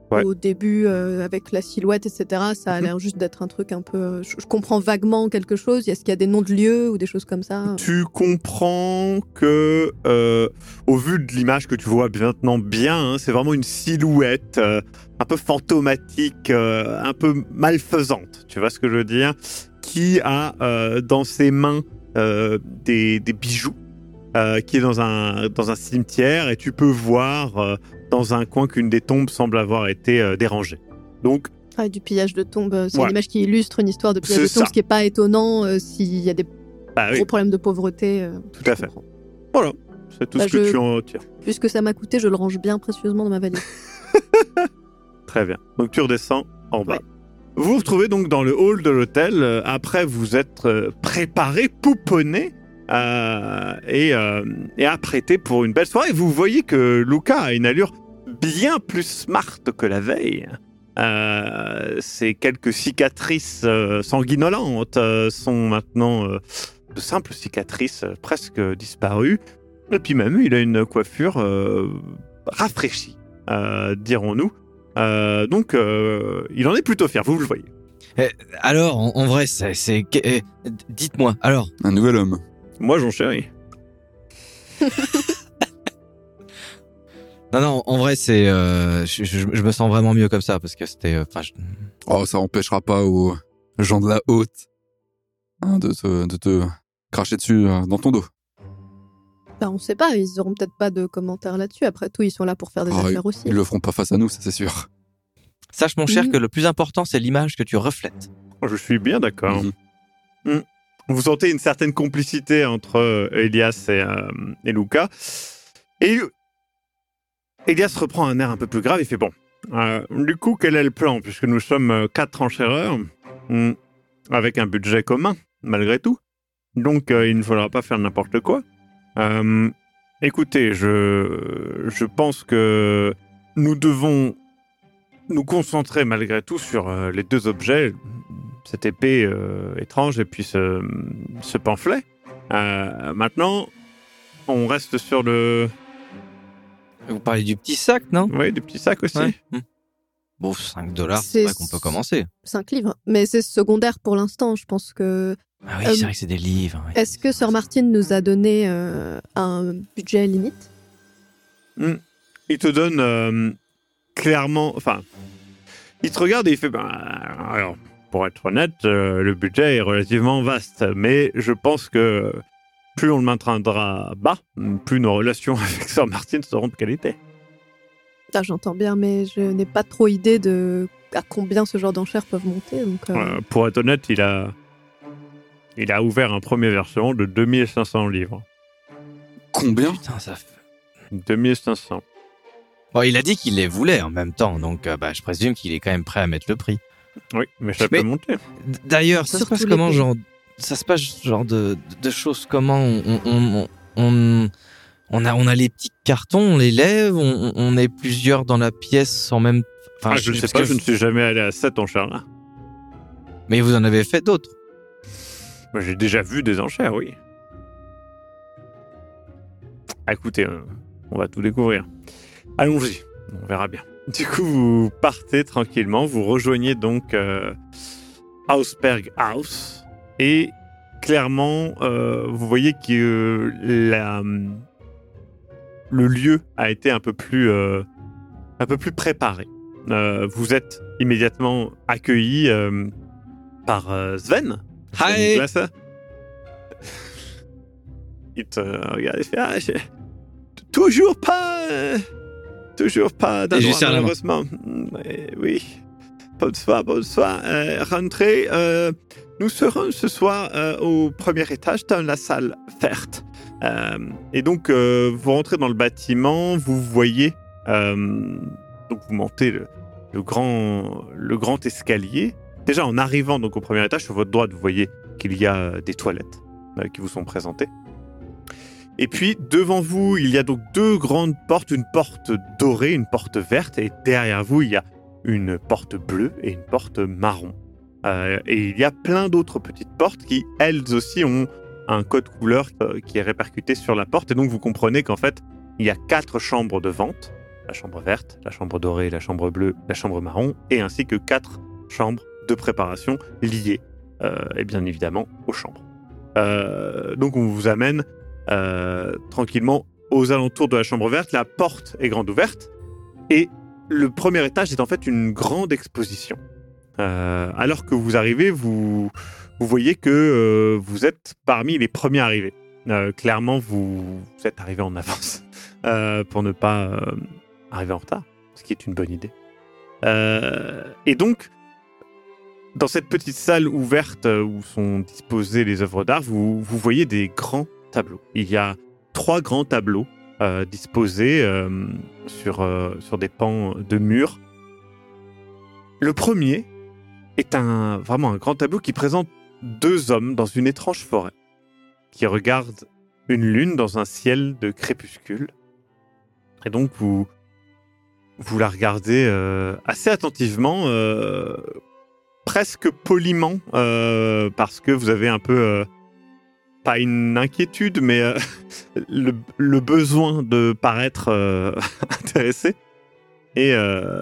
Ouais. 0.10 0.24
au 0.24 0.34
début 0.34 0.86
euh, 0.86 1.24
avec 1.26 1.52
la 1.52 1.62
silhouette, 1.62 2.06
etc., 2.06 2.42
ça 2.56 2.74
a 2.74 2.78
Mhm. 2.80 2.84
l'air 2.86 3.00
juste 3.00 3.18
d'être 3.18 3.42
un 3.42 3.48
truc 3.48 3.72
un 3.74 3.82
peu. 3.82 3.98
euh, 3.98 4.24
Je, 4.24 4.36
je 4.40 4.46
comprends 4.46 4.80
vaguement 4.80 5.28
quelque 5.28 5.56
chose. 5.58 5.88
Est-ce 5.90 6.00
qu'il 6.00 6.10
y 6.10 6.14
a 6.14 6.16
des 6.18 6.28
noms 6.28 6.42
de 6.42 6.54
lieux 6.54 6.90
ou 6.90 6.98
des 6.98 7.06
choses 7.06 7.26
comme 7.26 7.44
ça 7.44 7.76
Tu 7.78 8.04
comprends 8.06 9.20
que, 9.34 9.92
euh, 10.06 10.48
au 10.88 10.96
vu 10.98 11.20
de 11.20 11.32
l'image 11.34 11.68
que 11.68 11.76
tu 11.76 11.90
vois 11.90 12.08
maintenant 12.20 12.58
bien, 12.58 12.98
hein, 12.98 13.18
c'est 13.20 13.32
vraiment 13.32 13.54
une 13.54 13.64
silhouette 13.64 14.58
euh, 14.58 14.82
un 15.20 15.26
peu 15.26 15.36
fantomatique, 15.38 16.50
euh, 16.50 17.00
un 17.04 17.14
peu 17.14 17.44
malfaisante. 17.54 18.46
Tu 18.48 18.60
vois 18.60 18.70
ce 18.70 18.80
que 18.80 18.88
je 18.90 18.96
veux 18.96 19.04
dire 19.04 19.34
Qui 19.82 20.20
a 20.24 20.56
euh, 20.62 21.02
dans 21.02 21.24
ses 21.24 21.52
mains 21.52 21.82
euh, 22.18 22.58
des, 22.86 23.20
des 23.20 23.34
bijoux, 23.34 23.76
euh, 24.38 24.60
qui 24.62 24.78
est 24.78 24.82
dans 24.82 25.02
un, 25.02 25.50
dans 25.50 25.72
un 25.72 25.76
cimetière, 25.76 26.50
et 26.50 26.56
tu 26.56 26.72
peux 26.72 26.90
voir 26.90 27.58
euh, 27.58 27.76
dans 28.12 28.34
un 28.34 28.46
coin 28.46 28.68
qu'une 28.68 28.90
des 28.90 29.02
tombes 29.02 29.30
semble 29.30 29.58
avoir 29.58 29.88
été 29.90 30.22
euh, 30.22 30.36
dérangée. 30.38 30.80
Donc, 31.24 31.48
Ah, 31.78 31.90
du 31.90 32.00
pillage 32.02 32.34
de 32.34 32.44
tombes. 32.44 32.74
C'est 32.90 32.96
Voilà. 32.96 33.10
une 33.10 33.16
image 33.16 33.28
qui 33.28 33.42
illustre 33.42 33.80
une 33.80 33.90
histoire 33.90 34.14
de 34.14 34.20
pillage 34.20 34.44
de 34.44 34.48
tombes, 34.54 34.68
ce 34.68 34.72
qui 34.72 34.80
n'est 34.80 34.84
pas 34.84 35.04
étonnant 35.04 35.66
euh, 35.66 35.80
s'il 35.80 36.16
y 36.20 36.30
a 36.30 36.34
des 36.34 36.46
bah 36.96 37.08
oui, 37.12 37.18
gros 37.18 37.26
problèmes 37.26 37.50
de 37.52 37.58
pauvreté. 37.58 38.24
euh, 38.24 38.40
tout 38.54 38.70
à 38.70 38.76
fait. 38.76 38.88
comprends. 38.88 39.04
Voilà, 39.54 39.72
c'est 40.18 40.30
tout 40.30 40.38
Bah, 40.40 40.46
ce 40.48 40.52
que 40.58 40.64
je- 40.64 40.72
tu 40.72 40.78
en 40.78 40.96
retires. 40.96 41.22
Puisque 41.42 41.70
ça 41.70 41.82
m'a 41.82 41.94
coûté, 41.94 42.20
je 42.20 42.28
le 42.28 42.36
range 42.36 42.58
bien 42.60 42.80
précieusement 42.80 43.24
dans 43.26 43.30
ma 43.30 43.40
valise. 43.40 43.62
Très 45.28 45.46
bien. 45.46 45.58
Donc 45.78 45.92
tu 45.92 46.02
redescends 46.02 46.46
en 46.72 46.84
bas. 46.84 46.94
Ouais. 46.94 47.00
Vous 47.56 47.64
vous 47.74 47.78
retrouvez 47.78 48.08
donc 48.08 48.30
dans 48.30 48.44
le 48.44 48.56
hall 48.58 48.82
de 48.84 48.90
l'hôtel. 48.90 49.34
Euh, 49.42 49.62
Après, 49.66 50.06
vous 50.06 50.36
êtes 50.36 50.66
euh, 50.66 50.92
préparé, 51.02 51.68
pouponné 51.70 52.54
euh, 52.90 53.74
et, 53.88 54.14
euh, 54.14 54.44
et 54.78 54.86
apprêté 54.86 55.38
pour 55.38 55.66
une 55.66 55.74
belle 55.74 55.86
soirée. 55.88 56.12
Vous 56.12 56.32
voyez 56.32 56.64
que 56.64 57.04
Luca 57.08 57.40
a 57.40 57.54
une 57.54 57.66
allure 57.66 57.92
bien 58.42 58.80
plus 58.80 59.06
smart 59.08 59.60
que 59.78 59.86
la 59.86 60.00
veille. 60.00 60.48
Euh, 61.00 61.98
ces 62.00 62.34
quelques 62.34 62.74
cicatrices 62.74 63.62
euh, 63.66 64.02
sanguinolentes 64.02 64.98
euh, 64.98 65.30
sont 65.30 65.70
maintenant 65.70 66.26
euh, 66.28 66.40
de 66.96 67.00
simples 67.00 67.34
cicatrices 67.34 68.04
euh, 68.04 68.16
presque 68.22 68.60
disparues. 68.60 69.40
Et 69.92 70.00
puis 70.00 70.16
même, 70.16 70.42
il 70.42 70.54
a 70.56 70.60
une 70.60 70.86
coiffure 70.86 71.38
euh, 71.38 71.88
rafraîchie, 72.48 73.16
euh, 73.50 73.96
dirons-nous. 73.96 74.52
Euh, 74.98 75.46
donc, 75.46 75.76
euh, 75.76 76.44
il 76.56 76.68
en 76.68 76.76
est 76.76 76.82
plutôt 76.82 77.08
fier, 77.08 77.22
vous 77.24 77.38
le 77.38 77.46
voyez. 77.46 77.66
Alors, 78.62 78.98
en, 78.98 79.12
en 79.14 79.26
vrai, 79.28 79.46
c'est. 79.46 79.74
eh, 80.24 80.42
Dites-moi, 80.90 81.36
alors. 81.42 81.70
Un 81.84 81.92
nouvel 81.92 82.16
homme. 82.16 82.40
Moi, 82.80 83.00
j'en 83.00 83.12
chéris. 83.12 83.50
Non, 87.54 87.62
non, 87.62 87.84
en 87.86 87.98
vrai, 87.98 88.16
c'est. 88.16 88.48
euh, 88.50 89.06
je, 89.06 89.24
je- 89.24 89.48
je 89.54 89.62
me 89.64 89.72
sens 89.72 89.90
vraiment 89.90 90.14
mieux 90.14 90.28
comme 90.28 90.42
ça 90.42 90.60
parce 90.60 90.76
que 90.76 90.86
c'était. 90.86 91.16
euh, 91.16 91.24
Enfin, 91.28 91.42
je- 91.42 91.54
Oh, 92.06 92.26
ça 92.26 92.40
empêchera 92.40 92.82
pas 92.82 93.04
aux 93.04 93.36
gens 93.80 94.00
de 94.02 94.08
la 94.10 94.20
haute 94.28 94.68
hein, 95.62 95.80
de, 95.80 95.90
te, 95.90 96.26
de 96.28 96.38
te 96.38 96.64
cracher 97.12 97.38
dessus 97.38 97.68
euh, 97.68 97.86
dans 97.86 97.98
ton 97.98 98.12
dos. 98.12 98.26
Bah, 99.62 99.70
on 99.72 99.78
sait 99.78 99.96
pas, 99.96 100.16
ils 100.16 100.40
auront 100.40 100.54
peut-être 100.54 100.76
pas 100.78 100.90
de 100.90 101.06
commentaires 101.06 101.58
là-dessus. 101.58 101.86
Après 101.86 102.10
tout, 102.10 102.22
ils 102.22 102.32
sont 102.32 102.44
là 102.44 102.56
pour 102.56 102.72
faire 102.72 102.86
des 102.86 102.92
Ah, 102.94 103.00
affaires 103.08 103.26
aussi. 103.26 103.42
Ils 103.46 103.54
le 103.54 103.64
feront 103.64 103.80
pas 103.80 103.92
face 103.94 104.12
à 104.12 104.18
nous, 104.18 104.30
ça 104.30 104.40
c'est 104.42 104.52
sûr. 104.52 104.90
Sache, 105.72 105.98
mon 105.98 106.06
cher, 106.06 106.26
Mhm. 106.26 106.32
que 106.32 106.38
le 106.38 106.48
plus 106.50 106.66
important, 106.66 107.06
c'est 107.06 107.20
l'image 107.20 107.56
que 107.56 107.64
tu 107.64 107.76
reflètes. 107.78 108.30
Je 108.66 108.76
suis 108.76 109.00
bien 109.00 109.20
d'accord. 109.20 109.64
Mhm. 110.46 110.64
Vous 111.10 111.22
sentez 111.22 111.50
une 111.50 111.60
certaine 111.60 111.94
complicité 111.94 112.66
entre 112.66 112.98
euh, 112.98 113.30
Elias 113.32 113.86
et, 113.88 114.02
euh, 114.02 114.28
et 114.66 114.74
Luca. 114.74 115.08
Et 116.02 116.20
Elias 117.66 117.96
reprend 117.98 118.28
un 118.28 118.40
air 118.40 118.52
un 118.52 118.58
peu 118.58 118.68
plus 118.68 118.82
grave. 118.82 119.00
Il 119.00 119.06
fait 119.06 119.18
Bon, 119.18 119.32
euh, 119.74 120.06
du 120.12 120.36
coup, 120.36 120.58
quel 120.60 120.76
est 120.76 120.84
le 120.84 120.92
plan 120.92 121.22
Puisque 121.22 121.46
nous 121.46 121.62
sommes 121.62 122.08
quatre 122.14 122.42
enchéreurs, 122.42 123.00
hmm, 123.50 123.72
avec 124.30 124.58
un 124.58 124.68
budget 124.68 125.04
commun, 125.04 125.36
malgré 125.64 126.00
tout. 126.00 126.18
Donc, 126.76 127.06
il 127.10 127.38
ne 127.38 127.42
faudra 127.42 127.70
pas 127.70 127.82
faire 127.82 127.98
n'importe 127.98 128.40
quoi. 128.42 128.62
Écoutez, 130.22 130.74
je, 130.74 131.86
je 131.88 132.06
pense 132.06 132.44
que 132.44 133.16
nous 133.56 133.76
devons 133.76 134.36
nous 135.30 135.44
concentrer 135.44 136.06
malgré 136.06 136.44
tout 136.44 136.60
sur 136.60 136.92
les 137.12 137.24
deux 137.24 137.48
objets, 137.48 137.94
cette 138.70 138.86
épée 138.86 139.24
euh, 139.24 139.74
étrange 139.80 140.20
et 140.20 140.26
puis 140.26 140.44
ce, 140.44 140.82
ce 141.42 141.58
pamphlet. 141.58 142.04
Euh, 142.52 143.14
maintenant, 143.14 143.68
on 144.48 144.68
reste 144.68 144.98
sur 144.98 145.24
le... 145.24 145.70
Vous 147.08 147.20
parlez 147.20 147.44
du 147.44 147.56
petit 147.56 147.76
sac, 147.76 148.04
non? 148.12 148.30
Oui, 148.34 148.52
des 148.52 148.60
petits 148.60 148.80
sacs 148.80 149.02
aussi. 149.04 149.18
Ouais. 149.18 149.34
Hmm. 149.52 149.60
Bon, 150.40 150.54
5 150.54 150.94
dollars, 150.94 151.24
C'est- 151.24 151.46
vrai 151.46 151.54
qu'on 151.54 151.68
peut 151.68 151.80
commencer. 151.80 152.26
Cinq 152.44 152.72
livres. 152.72 152.96
Mais 153.06 153.26
c'est 153.26 153.42
secondaire 153.42 153.98
pour 154.00 154.16
l'instant. 154.18 154.56
Je 154.58 154.66
pense 154.66 154.92
que. 154.94 155.36
Ah 155.66 155.78
oui, 155.80 155.86
Euh, 155.88 155.94
c'est 155.96 156.04
vrai 156.04 156.12
que 156.12 156.18
c'est 156.18 156.26
des 156.28 156.38
livres. 156.38 156.84
oui. 156.86 156.92
Est-ce 156.96 157.18
que 157.18 157.32
Sir 157.32 157.52
Martin 157.52 157.84
nous 157.84 158.12
a 158.14 158.20
donné 158.22 158.68
euh, 158.68 159.20
un 159.36 159.74
budget 159.96 160.28
limite? 160.28 160.70
Il 162.50 162.58
te 162.58 162.68
donne 162.68 163.00
euh, 163.00 163.52
clairement... 164.16 164.76
Enfin, 164.76 165.02
il 166.04 166.12
te 166.12 166.20
regarde 166.20 166.48
et 166.48 166.52
il 166.52 166.58
fait... 166.58 166.70
Ben, 166.70 166.86
alors, 166.86 167.76
pour 168.12 168.26
être 168.28 168.46
honnête, 168.46 168.86
euh, 168.86 169.22
le 169.22 169.34
budget 169.34 169.78
est 169.78 169.82
relativement 169.82 170.42
vaste, 170.42 170.86
mais 170.96 171.32
je 171.36 171.52
pense 171.52 171.90
que 171.90 172.34
plus 172.96 173.12
on 173.12 173.18
le 173.18 173.24
maintiendra 173.24 174.14
bas, 174.18 174.38
plus 174.86 175.00
nos 175.00 175.14
relations 175.14 175.56
avec 175.58 175.84
Sir 175.90 176.08
Martin 176.08 176.42
seront 176.42 176.68
de 176.68 176.76
qualité. 176.76 177.16
Ah, 178.34 178.44
J'entends 178.44 178.76
bien, 178.76 178.96
mais 178.96 179.26
je 179.26 179.40
n'ai 179.40 179.66
pas 179.66 179.84
trop 179.84 180.08
idée 180.08 180.40
de 180.40 180.88
à 181.14 181.22
combien 181.22 181.66
ce 181.66 181.78
genre 181.78 181.94
d'enchères 181.94 182.26
peuvent 182.26 182.46
monter. 182.46 182.84
Donc, 182.84 183.10
euh, 183.10 183.16
Euh, 183.16 183.42
pour 183.50 183.68
être 183.68 183.78
honnête, 183.78 184.06
il 184.10 184.22
a... 184.22 184.54
Il 185.78 185.92
a 185.92 186.02
ouvert 186.02 186.34
un 186.34 186.40
premier 186.40 186.70
versement 186.70 187.14
de 187.14 187.26
2500 187.26 188.10
livres. 188.10 188.42
Combien? 189.52 189.92
Putain, 189.92 190.18
ça 190.20 190.36
fait... 190.36 190.46
2500. 191.12 192.02
Bon, 192.94 193.02
il 193.04 193.16
a 193.16 193.22
dit 193.22 193.38
qu'il 193.38 193.56
les 193.56 193.68
voulait 193.68 194.02
en 194.02 194.10
même 194.10 194.34
temps, 194.34 194.60
donc 194.60 194.88
euh, 194.88 194.98
bah, 194.98 195.14
je 195.14 195.22
présume 195.22 195.54
qu'il 195.54 195.72
est 195.74 195.80
quand 195.80 195.92
même 195.92 196.04
prêt 196.04 196.20
à 196.20 196.28
mettre 196.28 196.48
le 196.50 196.56
prix. 196.56 196.80
Oui, 197.34 197.46
mais 197.60 197.74
ça 197.74 197.88
Mais- 197.92 198.00
peut 198.02 198.08
monter. 198.08 198.36
D'ailleurs, 198.86 199.28
ça 199.28 199.40
se 199.40 199.46
passe 199.46 199.66
comment, 199.66 199.88
pays. 199.90 199.98
genre, 199.98 200.16
ça 200.58 200.76
se 200.76 200.84
passe 200.86 201.24
genre 201.24 201.46
de, 201.46 201.78
de 202.02 202.10
choses 202.10 202.46
comment 202.50 202.80
on, 202.80 203.04
on, 203.06 203.20
on, 203.26 203.68
on, 203.98 204.50
on 205.10 205.26
a, 205.26 205.34
on 205.34 205.48
a 205.48 205.56
les 205.56 205.70
petits 205.70 205.92
cartons, 206.04 206.40
on 206.40 206.58
les 206.58 206.72
lève, 206.72 207.16
on, 207.16 207.52
on 207.56 207.78
est 207.78 207.88
plusieurs 207.90 208.46
dans 208.46 208.58
la 208.58 208.72
pièce 208.72 209.32
en 209.32 209.40
même. 209.40 209.64
Enfin, 210.00 210.12
Ah, 210.14 210.18
je 210.18 210.32
ne 210.32 210.38
sais 210.38 210.48
pas, 210.48 210.60
que- 210.60 210.66
je 210.66 210.74
ne 210.74 210.80
suis 210.80 210.96
jamais 210.98 211.24
allé 211.24 211.40
à 211.42 211.52
cette 211.52 211.80
enchère-là. 211.80 212.24
Mais 213.50 213.62
vous 213.62 213.76
en 213.76 213.84
avez 213.84 214.04
fait 214.04 214.22
d'autres. 214.24 214.50
Moi, 215.74 215.82
J'ai 215.82 215.96
déjà 215.96 216.22
vu 216.22 216.44
des 216.44 216.60
enchères, 216.60 216.94
oui. 216.94 217.14
Ah, 220.06 220.14
Écoutez, 220.14 220.46
euh, 220.46 220.62
on 221.12 221.18
va 221.18 221.28
tout 221.28 221.42
découvrir. 221.42 221.86
Allons-y, 222.58 223.02
on 223.44 223.46
verra 223.48 223.68
bien. 223.68 223.82
Du 224.14 224.26
coup, 224.26 224.44
vous 224.46 224.90
partez 225.02 225.44
tranquillement, 225.44 226.06
vous 226.06 226.24
rejoignez 226.24 226.76
donc 226.76 227.14
euh, 227.14 227.54
Hausberg 228.50 229.12
House 229.18 229.84
et 230.18 230.50
clairement, 231.02 231.74
euh, 231.82 232.26
vous 232.30 232.48
voyez 232.48 232.72
que 232.74 232.94
euh, 232.94 233.52
la, 233.62 234.22
le 235.92 236.08
lieu 236.08 236.40
a 236.56 236.70
été 236.70 236.90
un 236.90 237.02
peu 237.02 237.12
plus, 237.12 237.52
un 237.52 238.66
peu 238.66 238.78
plus 238.78 238.94
préparé. 238.94 239.46
Vous 239.88 240.54
êtes 240.54 240.82
immédiatement 241.00 241.72
accueilli 241.88 242.50
par 243.66 243.86
Sven. 244.18 244.58
Hi. 245.02 245.40
Il 248.36 248.46
te 248.46 248.60
regarde 248.60 249.20
et 249.20 249.24
fait 249.24 249.38
Ah, 249.38 249.56
toujours 250.72 251.20
pas. 251.20 251.68
Toujours 252.78 253.12
pas 253.12 253.48
main. 253.48 253.92
malheureusement. 253.94 254.44
Mm, 254.44 254.88
eh 255.06 255.28
oui. 255.38 255.82
Bonsoir, 256.40 256.84
bonsoir. 256.84 257.42
Euh, 257.44 257.84
rentrez. 257.90 258.48
euh, 258.52 258.92
nous 259.40 259.50
serons 259.50 259.92
ce 259.92 260.08
soir 260.08 260.50
euh, 260.56 260.78
au 260.80 261.12
premier 261.12 261.44
étage 261.50 261.86
dans 261.88 262.06
la 262.06 262.16
salle 262.16 262.56
verte. 262.82 263.24
Et 264.34 264.42
donc, 264.44 264.70
vous 264.70 265.32
rentrez 265.32 265.58
dans 265.58 265.68
le 265.68 265.74
bâtiment, 265.74 266.58
vous 266.58 266.80
voyez. 266.82 267.34
donc, 267.68 269.00
vous 269.10 269.14
montez 269.16 269.50
le, 269.52 269.68
le 270.14 270.22
grand, 270.22 271.06
le 271.16 271.38
grand 271.38 271.66
escalier. 271.66 272.36
Déjà, 272.68 272.86
en 272.86 272.98
arrivant 272.98 273.40
donc 273.40 273.58
au 273.58 273.62
premier 273.62 273.84
étage, 273.84 274.04
sur 274.04 274.14
votre 274.14 274.30
droite, 274.30 274.52
vous 274.54 274.60
voyez 274.60 274.90
qu'il 275.20 275.36
y 275.36 275.48
a 275.48 275.82
des 275.82 275.96
toilettes 275.96 276.40
qui 276.94 277.02
vous 277.02 277.08
sont 277.08 277.24
présentées. 277.26 277.68
Et 279.00 279.08
puis 279.08 279.38
devant 279.52 279.80
vous, 279.80 280.18
il 280.18 280.30
y 280.30 280.38
a 280.38 280.44
donc 280.44 280.60
deux 280.74 280.98
grandes 280.98 281.36
portes, 281.48 281.72
une 281.72 281.86
porte 281.94 282.32
dorée, 282.60 282.94
une 282.94 283.06
porte 283.06 283.38
verte, 283.38 283.78
et 283.78 283.92
derrière 284.06 284.44
vous, 284.44 284.64
il 284.64 284.70
y 284.70 284.76
a 284.76 284.84
une 285.24 285.60
porte 285.60 285.96
bleue 285.96 286.32
et 286.42 286.54
une 286.54 286.64
porte 286.64 286.98
marron. 286.98 287.54
Euh, 288.06 288.40
et 288.46 288.70
il 288.70 288.80
y 288.80 288.84
a 288.84 288.92
plein 288.92 289.30
d'autres 289.30 289.60
petites 289.60 289.92
portes 289.98 290.24
qui, 290.24 290.46
elles 290.60 290.82
aussi, 290.94 291.24
ont 291.24 291.48
un 291.88 292.04
code 292.04 292.30
couleur 292.30 292.70
euh, 292.82 293.00
qui 293.06 293.18
est 293.18 293.22
répercuté 293.22 293.76
sur 293.76 293.94
la 293.94 294.06
porte. 294.06 294.32
Et 294.32 294.36
donc 294.36 294.50
vous 294.50 294.60
comprenez 294.60 295.04
qu'en 295.04 295.16
fait, 295.16 295.44
il 295.80 295.86
y 295.86 295.90
a 295.90 295.96
quatre 296.08 296.40
chambres 296.40 296.82
de 296.82 296.90
vente. 296.90 297.34
La 297.68 297.74
chambre 297.74 298.02
verte, 298.02 298.40
la 298.46 298.52
chambre 298.52 298.80
dorée, 298.80 299.10
la 299.10 299.20
chambre 299.20 299.52
bleue, 299.52 299.76
la 299.90 299.94
chambre 299.94 300.22
marron, 300.22 300.56
et 300.72 300.80
ainsi 300.80 301.06
que 301.06 301.18
quatre 301.18 301.60
chambres 301.90 302.24
de 302.48 302.56
préparation 302.56 303.18
liées, 303.42 303.82
euh, 304.24 304.38
et 304.56 304.64
bien 304.64 304.86
évidemment, 304.86 305.28
aux 305.48 305.54
chambres. 305.54 305.84
Donc 307.18 307.36
on 307.36 307.48
vous 307.48 307.68
amène 307.68 308.04
tranquillement 309.30 309.86
aux 310.12 310.32
alentours 310.32 310.68
de 310.68 310.78
la 310.78 310.84
chambre 310.84 311.10
verte. 311.10 311.32
La 311.32 311.46
porte 311.46 311.96
est 312.00 312.10
grande 312.10 312.30
ouverte, 312.30 312.70
et 313.30 313.50
le 313.90 314.10
premier 314.10 314.46
étage 314.46 314.72
est 314.72 314.80
en 314.80 314.86
fait 314.86 315.08
une 315.08 315.32
grande 315.32 315.72
exposition. 315.72 316.38
Euh, 317.00 317.52
alors 317.56 317.86
que 317.86 317.96
vous 317.96 318.18
arrivez, 318.18 318.50
vous, 318.50 319.12
vous 319.60 319.68
voyez 319.68 319.96
que 319.96 320.10
euh, 320.10 320.80
vous 320.82 321.06
êtes 321.06 321.36
parmi 321.46 321.78
les 321.78 321.88
premiers 321.88 322.20
arrivés. 322.20 322.54
Euh, 322.88 323.12
clairement, 323.12 323.60
vous, 323.60 324.22
vous 324.22 324.48
êtes 324.48 324.60
arrivé 324.60 324.82
en 324.82 324.96
avance 324.96 325.44
euh, 325.86 326.24
pour 326.24 326.44
ne 326.44 326.52
pas 326.52 326.86
euh, 326.86 327.00
arriver 327.72 327.94
en 327.94 327.98
retard, 327.98 328.24
ce 328.56 328.64
qui 328.64 328.74
est 328.74 328.88
une 328.88 328.94
bonne 328.94 329.12
idée. 329.12 329.32
Euh, 330.06 330.84
et 331.06 331.16
donc, 331.16 331.50
dans 332.76 332.88
cette 332.88 333.08
petite 333.08 333.36
salle 333.36 333.68
ouverte 333.68 334.26
euh, 334.26 334.42
où 334.42 334.62
sont 334.62 335.00
disposées 335.00 335.66
les 335.66 335.82
œuvres 335.82 336.04
d'art, 336.04 336.22
vous, 336.22 336.62
vous 336.62 336.78
voyez 336.78 337.06
des 337.06 337.30
grands 337.36 337.68
Il 338.36 338.50
y 338.50 338.58
a 338.58 338.76
trois 339.14 339.42
grands 339.42 339.66
tableaux 339.66 340.06
euh, 340.40 340.66
disposés 340.66 341.42
euh, 341.42 341.88
sur, 342.28 342.62
euh, 342.62 342.96
sur 343.00 343.18
des 343.18 343.30
pans 343.30 343.74
de 343.74 343.98
murs. 343.98 344.40
Le 346.00 346.14
premier 346.14 346.66
est 347.38 347.56
un, 347.56 347.98
vraiment 347.98 348.32
un 348.32 348.38
grand 348.38 348.54
tableau 348.54 348.80
qui 348.80 348.94
présente 348.94 349.28
deux 349.64 350.12
hommes 350.12 350.36
dans 350.36 350.46
une 350.46 350.68
étrange 350.68 351.04
forêt 351.04 351.32
qui 352.12 352.28
regardent 352.28 352.88
une 353.30 353.46
lune 353.46 353.76
dans 353.76 353.98
un 353.98 354.06
ciel 354.06 354.56
de 354.60 354.70
crépuscule. 354.70 355.48
Et 356.68 356.70
donc 356.70 356.92
vous, 357.00 357.28
vous 358.38 358.60
la 358.60 358.70
regardez 358.70 359.26
assez 359.86 360.10
attentivement, 360.10 360.86
presque 362.46 362.90
poliment, 362.92 363.60
parce 363.72 364.80
que 364.80 364.92
vous 364.92 365.10
avez 365.10 365.28
un 365.28 365.40
peu, 365.40 365.86
pas 366.88 367.00
une 367.00 367.38
inquiétude, 367.38 368.00
mais 368.02 368.22
euh, 368.22 368.34
le, 369.10 369.80
besoin 369.82 370.42
de 370.42 370.72
paraître 370.72 371.28
euh, 371.28 371.74
intéressé. 372.24 372.76
Et, 373.58 373.74
euh, 373.74 374.22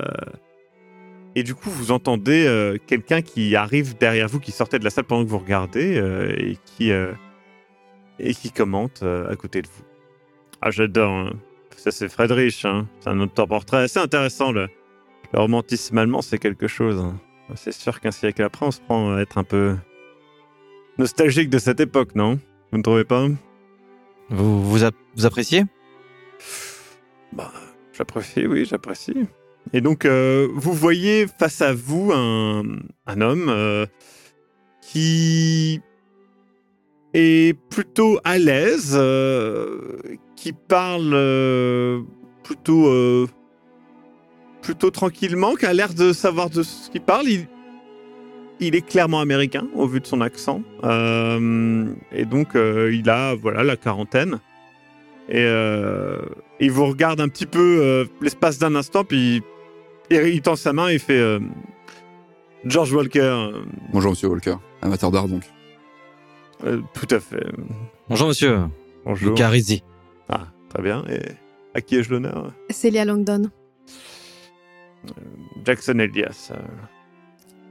et 1.35 1.43
du 1.43 1.53
coup, 1.53 1.69
vous 1.69 1.91
entendez 1.91 2.75
quelqu'un 2.87 3.21
qui 3.21 3.55
arrive 3.55 3.95
derrière 3.99 4.27
vous, 4.27 4.39
qui 4.39 4.51
sortait 4.51 4.79
de 4.79 4.83
la 4.83 4.89
salle 4.89 5.03
pendant 5.03 5.23
que 5.23 5.29
vous 5.29 5.37
regardez, 5.37 5.97
et, 6.39 6.57
qui, 6.65 6.89
et 6.91 8.33
qui 8.33 8.51
commente 8.51 9.03
à 9.03 9.35
côté 9.35 9.61
de 9.61 9.67
vous. 9.67 9.83
Ah, 10.61 10.71
j'adore. 10.71 11.11
hein. 11.11 11.33
Ça, 11.75 11.91
c'est 11.91 12.07
Friedrich. 12.09 12.63
Hein. 12.65 12.87
C'est 13.01 13.09
un 13.09 13.19
autoportrait 13.19 13.83
assez 13.83 13.99
intéressant. 13.99 14.53
Le, 14.53 14.69
le 15.33 15.39
romantisme 15.39 15.97
allemand, 15.97 16.21
c'est 16.21 16.39
quelque 16.39 16.67
chose. 16.67 16.97
hein. 16.97 17.19
C'est 17.55 17.73
sûr 17.73 17.99
qu'un 17.99 18.11
siècle 18.11 18.41
après, 18.41 18.65
on 18.65 18.71
se 18.71 18.79
prend 18.79 19.13
à 19.13 19.19
être 19.19 19.37
un 19.37 19.43
peu 19.43 19.75
nostalgique 20.97 21.49
de 21.49 21.59
cette 21.59 21.81
époque, 21.81 22.15
non? 22.15 22.39
Vous 22.75 22.79
ne 22.79 22.83
trouvez 22.83 23.05
pas 23.05 23.25
Vous, 24.31 24.61
vous, 24.61 24.83
ap- 24.83 24.93
vous 25.15 25.25
appréciez? 25.25 25.63
Bah, 27.31 27.49
j'apprécie, 27.93 28.45
oui, 28.47 28.65
j'apprécie. 28.65 29.15
Et 29.71 29.79
donc, 29.79 30.03
euh, 30.03 30.49
vous 30.53 30.73
voyez 30.73 31.25
face 31.39 31.61
à 31.61 31.71
vous 31.71 32.11
un, 32.13 32.63
un 33.07 33.21
homme 33.21 33.47
euh, 33.47 33.85
qui 34.81 35.79
est 37.13 37.57
plutôt 37.69 38.19
à 38.25 38.37
l'aise, 38.39 38.91
euh, 38.99 39.97
qui 40.35 40.51
parle 40.51 42.03
plutôt 42.43 43.25
plutôt 44.61 44.91
tranquillement, 44.91 45.55
qui 45.55 45.65
a 45.65 45.71
l'air 45.71 45.93
de 45.93 46.11
savoir 46.11 46.49
de 46.49 46.61
ce 46.61 46.89
qu'il 46.89 46.99
parle. 46.99 47.27
Il, 47.29 47.47
il 48.59 48.75
est 48.75 48.85
clairement 48.87 49.19
américain 49.19 49.67
au 49.75 49.87
vu 49.87 49.99
de 49.99 50.05
son 50.07 50.21
accent, 50.21 50.61
Euh, 50.83 51.85
et 52.11 52.25
donc 52.25 52.55
euh, 52.55 52.93
il 52.93 53.09
a 53.09 53.35
voilà 53.35 53.63
la 53.63 53.75
quarantaine. 53.77 54.39
Et 55.27 55.39
euh, 55.43 56.19
il 56.59 56.71
vous 56.71 56.85
regarde 56.85 57.19
un 57.19 57.27
petit 57.27 57.47
peu 57.47 57.79
euh, 57.81 58.05
l'espace 58.21 58.59
d'un 58.59 58.75
instant, 58.75 59.03
puis 59.03 59.41
il, 60.11 60.17
il 60.27 60.41
tend 60.41 60.55
sa 60.55 60.71
main 60.71 60.89
et 60.89 60.93
il 60.93 60.99
fait 60.99 61.17
euh, 61.19 61.39
George 62.63 62.93
Walker. 62.93 63.49
Bonjour, 63.91 64.11
monsieur 64.11 64.27
Walker. 64.29 64.55
Amateur 64.81 65.09
d'art, 65.11 65.27
donc. 65.27 65.43
euh, 66.63 66.79
tout 66.93 67.07
à 67.09 67.19
fait. 67.19 67.45
Bonjour 68.07 68.27
monsieur, 68.27 68.59
Bonjour. 69.03 69.29
Lucas 69.31 69.49
Rizzi. 69.49 69.83
Ah, 70.29 70.47
très 70.69 70.83
bien. 70.83 71.03
Et 71.09 71.21
à 71.73 71.81
qui 71.81 71.95
ai-je 71.97 72.11
l'honneur? 72.11 72.53
Célia 72.69 73.03
Langdon. 73.03 73.49
Jackson 75.65 75.97
Elias. 75.99 76.51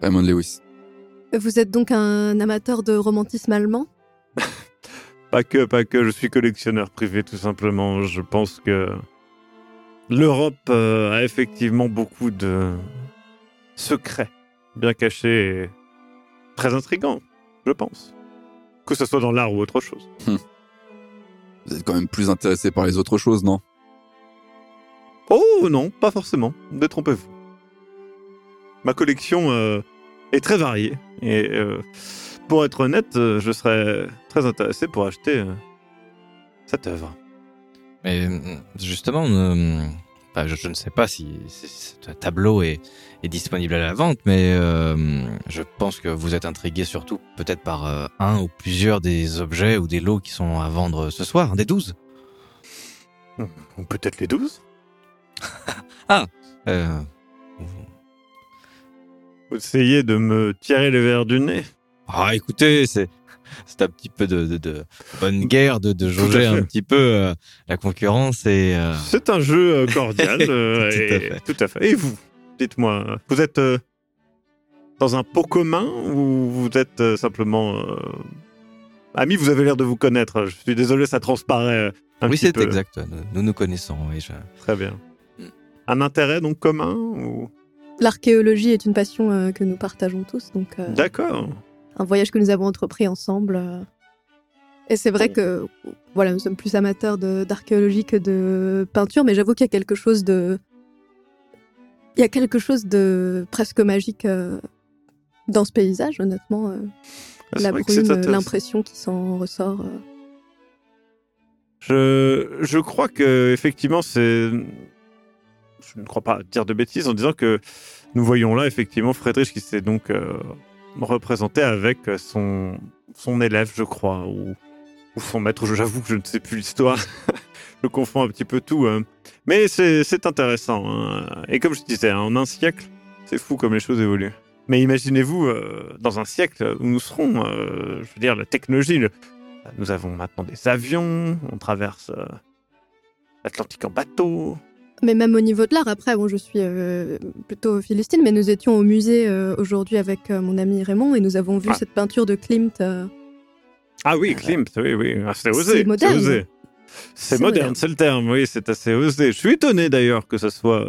Raymond 0.02 0.22
Lewis. 0.22 0.58
Vous 1.36 1.58
êtes 1.58 1.70
donc 1.70 1.90
un 1.90 2.38
amateur 2.38 2.82
de 2.82 2.96
romantisme 2.96 3.52
allemand? 3.52 3.86
Pas 5.30 5.42
que, 5.42 5.64
pas 5.64 5.84
que. 5.84 6.04
Je 6.04 6.10
suis 6.10 6.30
collectionneur 6.30 6.90
privé, 6.90 7.24
tout 7.24 7.36
simplement. 7.36 8.04
Je 8.04 8.20
pense 8.20 8.60
que 8.64 8.90
l'Europe 10.08 10.54
euh, 10.68 11.10
a 11.10 11.24
effectivement 11.24 11.88
beaucoup 11.88 12.30
de 12.30 12.72
secrets 13.74 14.30
bien 14.76 14.94
cachés 14.94 15.64
et 15.64 15.70
très 16.54 16.72
intrigants, 16.72 17.20
je 17.66 17.72
pense. 17.72 18.14
Que 18.86 18.94
ce 18.94 19.06
soit 19.06 19.18
dans 19.18 19.32
l'art 19.32 19.52
ou 19.52 19.60
autre 19.60 19.80
chose. 19.80 20.08
Vous 21.66 21.76
êtes 21.76 21.82
quand 21.82 21.94
même 21.94 22.08
plus 22.08 22.30
intéressé 22.30 22.70
par 22.70 22.86
les 22.86 22.96
autres 22.96 23.18
choses, 23.18 23.42
non? 23.42 23.60
Oh 25.30 25.68
non, 25.68 25.90
pas 25.90 26.12
forcément. 26.12 26.52
Détrompez-vous. 26.70 27.28
Ma 28.84 28.94
collection 28.94 29.50
euh, 29.50 29.80
est 30.34 30.40
très 30.40 30.56
variée. 30.56 30.98
Et 31.22 31.48
euh, 31.50 31.80
pour 32.48 32.64
être 32.64 32.80
honnête, 32.80 33.16
euh, 33.16 33.40
je 33.40 33.52
serais 33.52 34.06
très 34.28 34.46
intéressé 34.46 34.88
pour 34.88 35.06
acheter 35.06 35.38
euh, 35.38 35.54
cette 36.66 36.86
œuvre. 36.86 37.14
Mais 38.04 38.28
justement, 38.78 39.24
euh, 39.26 39.80
enfin, 40.30 40.46
je, 40.46 40.56
je 40.56 40.68
ne 40.68 40.74
sais 40.74 40.90
pas 40.90 41.06
si, 41.08 41.26
si 41.48 41.96
ce 42.00 42.10
tableau 42.10 42.62
est, 42.62 42.80
est 43.22 43.28
disponible 43.28 43.72
à 43.74 43.78
la 43.78 43.94
vente, 43.94 44.18
mais 44.26 44.52
euh, 44.52 45.24
je 45.46 45.62
pense 45.78 46.00
que 46.00 46.08
vous 46.08 46.34
êtes 46.34 46.44
intrigué 46.44 46.84
surtout 46.84 47.18
peut-être 47.38 47.62
par 47.62 47.86
euh, 47.86 48.06
un 48.18 48.38
ou 48.40 48.48
plusieurs 48.48 49.00
des 49.00 49.40
objets 49.40 49.78
ou 49.78 49.86
des 49.88 50.00
lots 50.00 50.20
qui 50.20 50.32
sont 50.32 50.60
à 50.60 50.68
vendre 50.68 51.08
ce 51.08 51.24
soir, 51.24 51.56
des 51.56 51.64
douze. 51.64 51.94
Ou 53.78 53.84
peut-être 53.84 54.20
les 54.20 54.26
douze 54.26 54.60
Euh, 56.66 56.98
Vous 56.98 57.13
essayez 59.56 60.02
de 60.02 60.16
me 60.16 60.54
tirer 60.60 60.90
le 60.90 61.00
verre 61.04 61.24
du 61.26 61.40
nez 61.40 61.62
ah, 62.08 62.34
écoutez, 62.34 62.86
c'est 62.86 63.08
c'est 63.66 63.80
un 63.82 63.88
petit 63.88 64.08
peu 64.10 64.26
de, 64.26 64.44
de, 64.46 64.56
de 64.58 64.84
bonne 65.20 65.44
guerre 65.46 65.80
de, 65.80 65.92
de 65.92 66.08
jauger 66.10 66.44
un 66.46 66.62
petit 66.62 66.82
peu 66.82 66.96
euh, 66.98 67.34
la 67.68 67.76
concurrence 67.78 68.44
et 68.46 68.74
euh, 68.74 68.92
C'est 69.06 69.30
un 69.30 69.40
jeu 69.40 69.74
euh, 69.74 69.86
cordial. 69.86 70.38
euh, 70.48 70.90
Tout 70.90 70.96
à 70.96 71.16
et- 71.16 71.20
fait. 71.20 71.40
tout 71.54 71.64
à 71.64 71.68
fait. 71.68 71.90
Et 71.90 71.94
vous 71.94 72.14
Dites-moi, 72.58 73.18
vous 73.28 73.40
êtes 73.40 73.60
dans 75.00 75.16
un 75.16 75.22
pot 75.24 75.42
commun 75.44 75.84
ou 75.84 76.50
vous 76.50 76.68
êtes 76.76 77.02
simplement 77.16 77.82
amis? 79.14 79.36
Vous 79.36 79.48
avez 79.48 79.64
l'air 79.64 79.76
de 79.76 79.84
vous 79.84 79.96
connaître. 79.96 80.44
Je 80.46 80.54
suis 80.56 80.74
désolé, 80.74 81.06
ça 81.06 81.20
transparaît. 81.20 81.92
un 82.20 82.28
oui, 82.28 82.36
c'est 82.36 82.56
exact. 82.58 83.00
Nous, 83.34 83.42
nous 83.42 83.52
connaissons. 83.52 83.96
Oui, 84.10 84.20
je- 84.20 84.32
Très 84.60 84.76
bien. 84.76 84.98
Un 85.86 86.00
intérêt 86.00 86.40
donc 86.40 86.58
commun 86.58 86.94
ou... 86.94 87.50
L'archéologie 88.00 88.70
est 88.70 88.84
une 88.84 88.92
passion 88.94 89.30
euh, 89.30 89.52
que 89.52 89.62
nous 89.64 89.76
partageons 89.76 90.24
tous, 90.24 90.50
donc 90.52 90.78
euh, 90.78 90.88
D'accord. 90.88 91.48
un 91.96 92.04
voyage 92.04 92.30
que 92.30 92.38
nous 92.38 92.50
avons 92.50 92.66
entrepris 92.66 93.06
ensemble. 93.06 93.56
euh. 93.56 93.80
Et 94.90 94.96
c'est 94.96 95.10
vrai 95.10 95.30
que 95.30 95.66
voilà, 96.14 96.32
nous 96.32 96.38
sommes 96.38 96.56
plus 96.56 96.74
amateurs 96.74 97.16
d'archéologie 97.16 98.04
que 98.04 98.16
de 98.16 98.86
peinture, 98.92 99.24
mais 99.24 99.34
j'avoue 99.34 99.54
qu'il 99.54 99.64
y 99.64 99.68
a 99.68 99.68
quelque 99.68 99.94
chose 99.94 100.24
de, 100.24 100.58
il 102.16 102.20
y 102.20 102.22
a 102.22 102.28
quelque 102.28 102.58
chose 102.58 102.84
de 102.84 103.46
presque 103.50 103.80
magique 103.80 104.26
dans 105.48 105.64
ce 105.64 105.72
paysage, 105.72 106.20
honnêtement. 106.20 106.74
Ah, 107.52 107.60
la 107.60 107.72
brume, 107.72 107.86
l'impression 108.26 108.82
qui 108.82 108.94
s'en 108.94 109.38
ressort. 109.38 109.82
Je, 111.80 112.58
je 112.60 112.78
crois 112.78 113.08
que 113.08 113.52
effectivement 113.54 114.02
c'est. 114.02 114.50
Je 115.94 116.00
ne 116.00 116.04
crois 116.06 116.22
pas 116.22 116.40
dire 116.50 116.64
de 116.64 116.72
bêtises 116.74 117.08
en 117.08 117.14
disant 117.14 117.32
que 117.32 117.60
nous 118.14 118.24
voyons 118.24 118.54
là 118.54 118.66
effectivement 118.66 119.12
Friedrich 119.12 119.52
qui 119.52 119.60
s'est 119.60 119.80
donc 119.80 120.10
euh, 120.10 120.38
représenté 121.00 121.62
avec 121.62 121.98
son 122.18 122.78
son 123.14 123.40
élève, 123.40 123.72
je 123.74 123.84
crois, 123.84 124.26
ou 124.26 124.54
ou 125.16 125.20
son 125.20 125.40
maître. 125.40 125.66
J'avoue 125.74 126.00
que 126.02 126.08
je 126.08 126.16
ne 126.16 126.24
sais 126.24 126.40
plus 126.40 126.56
l'histoire. 126.56 126.98
je 127.82 127.86
confonds 127.88 128.22
un 128.22 128.28
petit 128.28 128.44
peu 128.44 128.60
tout. 128.60 128.86
hein. 128.86 129.02
Mais 129.46 129.68
c'est 129.68 130.26
intéressant. 130.26 130.84
hein. 130.88 131.42
Et 131.48 131.60
comme 131.60 131.74
je 131.74 131.84
disais, 131.84 132.10
hein, 132.10 132.18
en 132.18 132.34
un 132.36 132.46
siècle, 132.46 132.86
c'est 133.26 133.38
fou 133.38 133.56
comme 133.56 133.74
les 133.74 133.80
choses 133.80 134.00
évoluent. 134.00 134.32
Mais 134.66 134.80
imaginez-vous, 134.82 135.46
euh, 135.46 135.94
dans 136.00 136.18
un 136.18 136.24
siècle 136.24 136.76
où 136.80 136.84
nous 136.86 136.98
serons, 136.98 137.44
euh, 137.46 137.98
je 138.02 138.08
veux 138.14 138.20
dire, 138.20 138.34
la 138.34 138.46
technologie, 138.46 138.98
le- 138.98 139.10
nous 139.78 139.90
avons 139.90 140.10
maintenant 140.16 140.42
des 140.44 140.66
avions, 140.68 141.38
on 141.52 141.58
traverse 141.58 142.10
l'Atlantique 143.44 143.84
en 143.84 143.90
bateau. 143.90 144.58
Mais 145.02 145.14
même 145.14 145.34
au 145.34 145.40
niveau 145.40 145.66
de 145.66 145.74
l'art, 145.74 145.88
après, 145.88 146.16
bon, 146.16 146.28
je 146.28 146.36
suis 146.36 146.60
euh, 146.60 147.18
plutôt 147.48 147.82
philistine, 147.82 148.22
mais 148.22 148.32
nous 148.32 148.48
étions 148.48 148.76
au 148.76 148.82
musée 148.82 149.28
euh, 149.28 149.54
aujourd'hui 149.58 149.96
avec 149.98 150.30
euh, 150.30 150.40
mon 150.40 150.56
ami 150.56 150.82
Raymond 150.82 151.14
et 151.14 151.20
nous 151.20 151.36
avons 151.36 151.58
vu 151.58 151.68
Ah. 151.72 151.74
cette 151.74 151.90
peinture 151.90 152.26
de 152.26 152.34
Klimt. 152.36 152.80
Ah 154.04 154.16
oui, 154.18 154.34
Klimt, 154.34 154.64
oui, 154.76 154.94
oui, 154.94 155.16
ah, 155.26 155.32
c'est 155.34 155.52
C'est 155.52 155.58
osé. 155.58 155.84
moderne. 155.84 156.16
osé. 156.18 156.46
C'est 157.14 157.36
C'est 157.36 157.40
moderne, 157.42 157.74
c'est 157.74 157.88
le 157.88 157.96
terme, 157.96 158.30
oui, 158.30 158.46
c'est 158.46 158.68
assez 158.68 158.94
osé. 158.94 159.32
Je 159.32 159.38
suis 159.38 159.52
étonné 159.54 159.88
d'ailleurs 159.88 160.28
que 160.28 160.38
ça 160.38 160.50
soit 160.50 160.86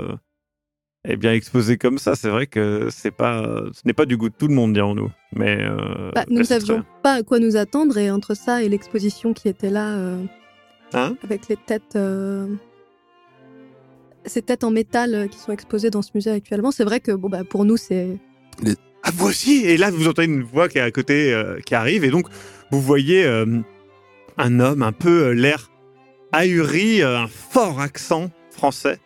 eh 1.07 1.15
bien 1.17 1.33
exposé 1.33 1.77
comme 1.77 1.97
ça. 1.97 2.15
C'est 2.15 2.29
vrai 2.29 2.45
que 2.47 2.89
c'est 2.91 3.11
pas, 3.11 3.63
ce 3.73 3.81
n'est 3.85 3.93
pas 3.93 4.05
du 4.05 4.15
goût 4.17 4.29
de 4.29 4.35
tout 4.37 4.47
le 4.47 4.53
monde, 4.53 4.73
dirons-nous. 4.73 5.09
Mais 5.33 5.57
bah, 6.13 6.25
mais 6.29 6.35
nous 6.35 6.43
c'est 6.43 6.59
savions 6.59 6.83
pas 7.03 7.13
à 7.15 7.23
quoi 7.23 7.39
nous 7.39 7.55
attendre 7.57 7.97
et 7.97 8.11
entre 8.11 8.35
ça 8.35 8.61
et 8.63 8.69
l'exposition 8.69 9.33
qui 9.33 9.47
était 9.49 9.69
là 9.71 9.97
Hein? 10.93 11.15
avec 11.23 11.47
les 11.49 11.57
têtes. 11.57 11.97
Ces 14.25 14.41
têtes 14.41 14.63
en 14.63 14.71
métal 14.71 15.13
euh, 15.15 15.27
qui 15.27 15.37
sont 15.39 15.51
exposées 15.51 15.89
dans 15.89 16.01
ce 16.01 16.11
musée 16.15 16.31
actuellement, 16.31 16.71
c'est 16.71 16.83
vrai 16.83 16.99
que 16.99 17.11
bon, 17.11 17.29
bah, 17.29 17.43
pour 17.43 17.65
nous, 17.65 17.77
c'est. 17.77 18.17
Ah, 19.03 19.11
voici 19.13 19.63
Et 19.65 19.77
là, 19.77 19.91
vous 19.91 20.07
entendez 20.07 20.27
une 20.27 20.43
voix 20.43 20.67
qui 20.67 20.77
est 20.79 20.81
à 20.81 20.91
côté, 20.91 21.33
euh, 21.33 21.59
qui 21.65 21.75
arrive, 21.75 22.03
et 22.03 22.09
donc 22.09 22.27
vous 22.71 22.81
voyez 22.81 23.23
euh, 23.25 23.59
un 24.37 24.59
homme 24.59 24.81
un 24.81 24.91
peu 24.91 25.25
euh, 25.27 25.31
l'air 25.33 25.69
ahuri, 26.31 27.01
euh, 27.03 27.19
un 27.19 27.27
fort 27.27 27.79
accent 27.79 28.31
français, 28.49 28.99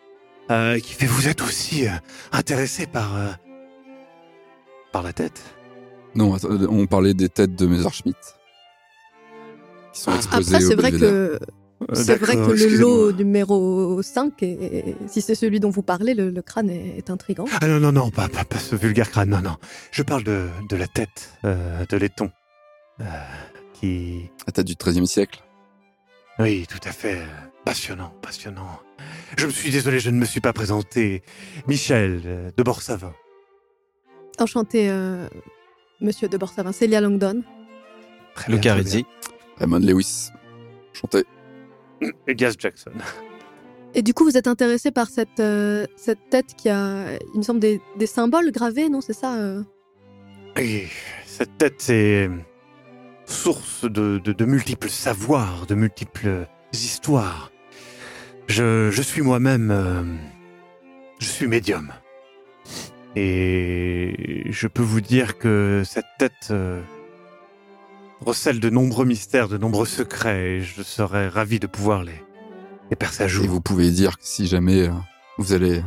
euh, 0.50 0.78
qui 0.78 0.94
fait 0.94 1.06
Vous 1.06 1.28
êtes 1.28 1.42
aussi 1.42 1.86
euh, 1.86 1.90
intéressé 2.32 2.86
par 2.86 3.14
euh, 3.16 3.28
par 4.92 5.02
la 5.02 5.12
tête? 5.12 5.42
Non, 6.14 6.36
on 6.68 6.86
parlait 6.86 7.14
des 7.14 7.28
têtes 7.28 7.54
de 7.54 7.66
Messerschmitt. 7.66 8.16
Qui 9.92 10.00
sont 10.00 10.10
Ah. 10.12 10.16
exposées 10.16 10.54
Après, 10.56 10.66
c'est 10.66 10.74
vrai 10.74 10.90
que. 10.92 11.38
Euh, 11.82 11.94
C'est 11.94 12.16
vrai 12.16 12.34
que 12.36 12.40
le 12.52 12.76
lot 12.78 13.12
numéro 13.12 14.02
5, 14.02 14.42
est- 14.42 14.94
si 15.08 15.22
c'est 15.22 15.34
celui 15.34 15.60
dont 15.60 15.70
vous 15.70 15.82
parlez, 15.82 16.12
le, 16.14 16.28
le 16.30 16.42
crâne 16.42 16.68
est, 16.68 16.98
est 16.98 17.08
intrigant. 17.10 17.46
Ah 17.60 17.66
non, 17.66 17.80
non, 17.80 17.90
non, 17.92 18.10
pas, 18.10 18.28
pas, 18.28 18.44
pas 18.44 18.58
ce 18.58 18.76
vulgaire 18.76 19.10
crâne, 19.10 19.30
non, 19.30 19.40
non. 19.40 19.56
Je 19.90 20.02
parle 20.02 20.22
de, 20.24 20.48
de 20.68 20.76
la 20.76 20.86
tête 20.86 21.32
euh, 21.44 21.84
de 21.88 21.96
laiton. 21.96 22.30
euh, 23.00 23.04
qui. 23.72 24.30
La 24.46 24.52
tête 24.52 24.66
du 24.66 24.74
XIIIe 24.74 25.06
siècle. 25.06 25.42
Oui, 26.38 26.66
tout 26.68 26.86
à 26.86 26.92
fait. 26.92 27.18
Passionnant, 27.64 28.12
passionnant. 28.22 28.80
Je 29.38 29.46
me 29.46 29.50
suis 29.50 29.70
désolé, 29.70 30.00
je 30.00 30.10
ne 30.10 30.16
me 30.18 30.24
suis 30.26 30.40
pas 30.40 30.52
présenté. 30.52 31.22
Michel 31.66 32.52
de 32.56 32.62
Borsavin. 32.62 33.12
Enchanté, 34.38 34.88
euh, 34.90 35.26
monsieur 36.00 36.28
de 36.28 36.36
Borsavin. 36.36 36.72
Célia 36.72 37.00
Langdon. 37.00 37.42
Très 38.34 38.52
Le 38.52 38.58
bien, 38.58 38.72
très 38.74 38.82
Carizzi. 38.82 39.06
Raymond 39.58 39.78
Lewis. 39.80 40.28
Chanté. 40.92 41.24
Gaz 42.28 42.56
Jackson. 42.58 42.92
Et 43.94 44.02
du 44.02 44.14
coup, 44.14 44.24
vous 44.24 44.36
êtes 44.36 44.46
intéressé 44.46 44.90
par 44.90 45.08
cette, 45.08 45.40
euh, 45.40 45.84
cette 45.96 46.30
tête 46.30 46.54
qui 46.56 46.68
a, 46.68 47.18
il 47.34 47.38
me 47.38 47.42
semble, 47.42 47.60
des, 47.60 47.80
des 47.98 48.06
symboles 48.06 48.52
gravés, 48.52 48.88
non 48.88 49.00
C'est 49.00 49.12
ça 49.12 49.34
euh 49.34 49.62
Et 50.56 50.86
cette 51.26 51.58
tête, 51.58 51.74
c'est 51.78 52.30
source 53.26 53.84
de, 53.84 54.18
de, 54.18 54.32
de 54.32 54.44
multiples 54.44 54.88
savoirs, 54.88 55.66
de 55.66 55.74
multiples 55.74 56.46
histoires. 56.72 57.50
Je, 58.46 58.90
je 58.90 59.02
suis 59.02 59.22
moi-même... 59.22 59.70
euh, 59.70 60.02
je 61.18 61.26
suis 61.26 61.46
médium. 61.46 61.92
Et 63.16 64.44
je 64.50 64.66
peux 64.68 64.82
vous 64.82 65.00
dire 65.00 65.36
que 65.38 65.82
cette 65.84 66.06
tête 66.18 66.48
euh, 66.50 66.80
recèle 68.20 68.60
de 68.60 68.70
nombreux 68.70 69.04
mystères, 69.04 69.48
de 69.48 69.56
nombreux 69.58 69.86
secrets, 69.86 70.56
et 70.56 70.60
je 70.60 70.82
serais 70.82 71.28
ravi 71.28 71.58
de 71.60 71.66
pouvoir 71.66 72.04
les, 72.04 72.12
les 72.90 72.96
percer 72.96 73.24
à 73.24 73.28
jour. 73.28 73.44
Et 73.44 73.48
vous 73.48 73.60
pouvez 73.60 73.90
dire 73.90 74.18
que 74.18 74.24
si 74.24 74.46
jamais 74.46 74.88
euh, 74.88 74.92
vous 75.38 75.52
allez 75.52 75.82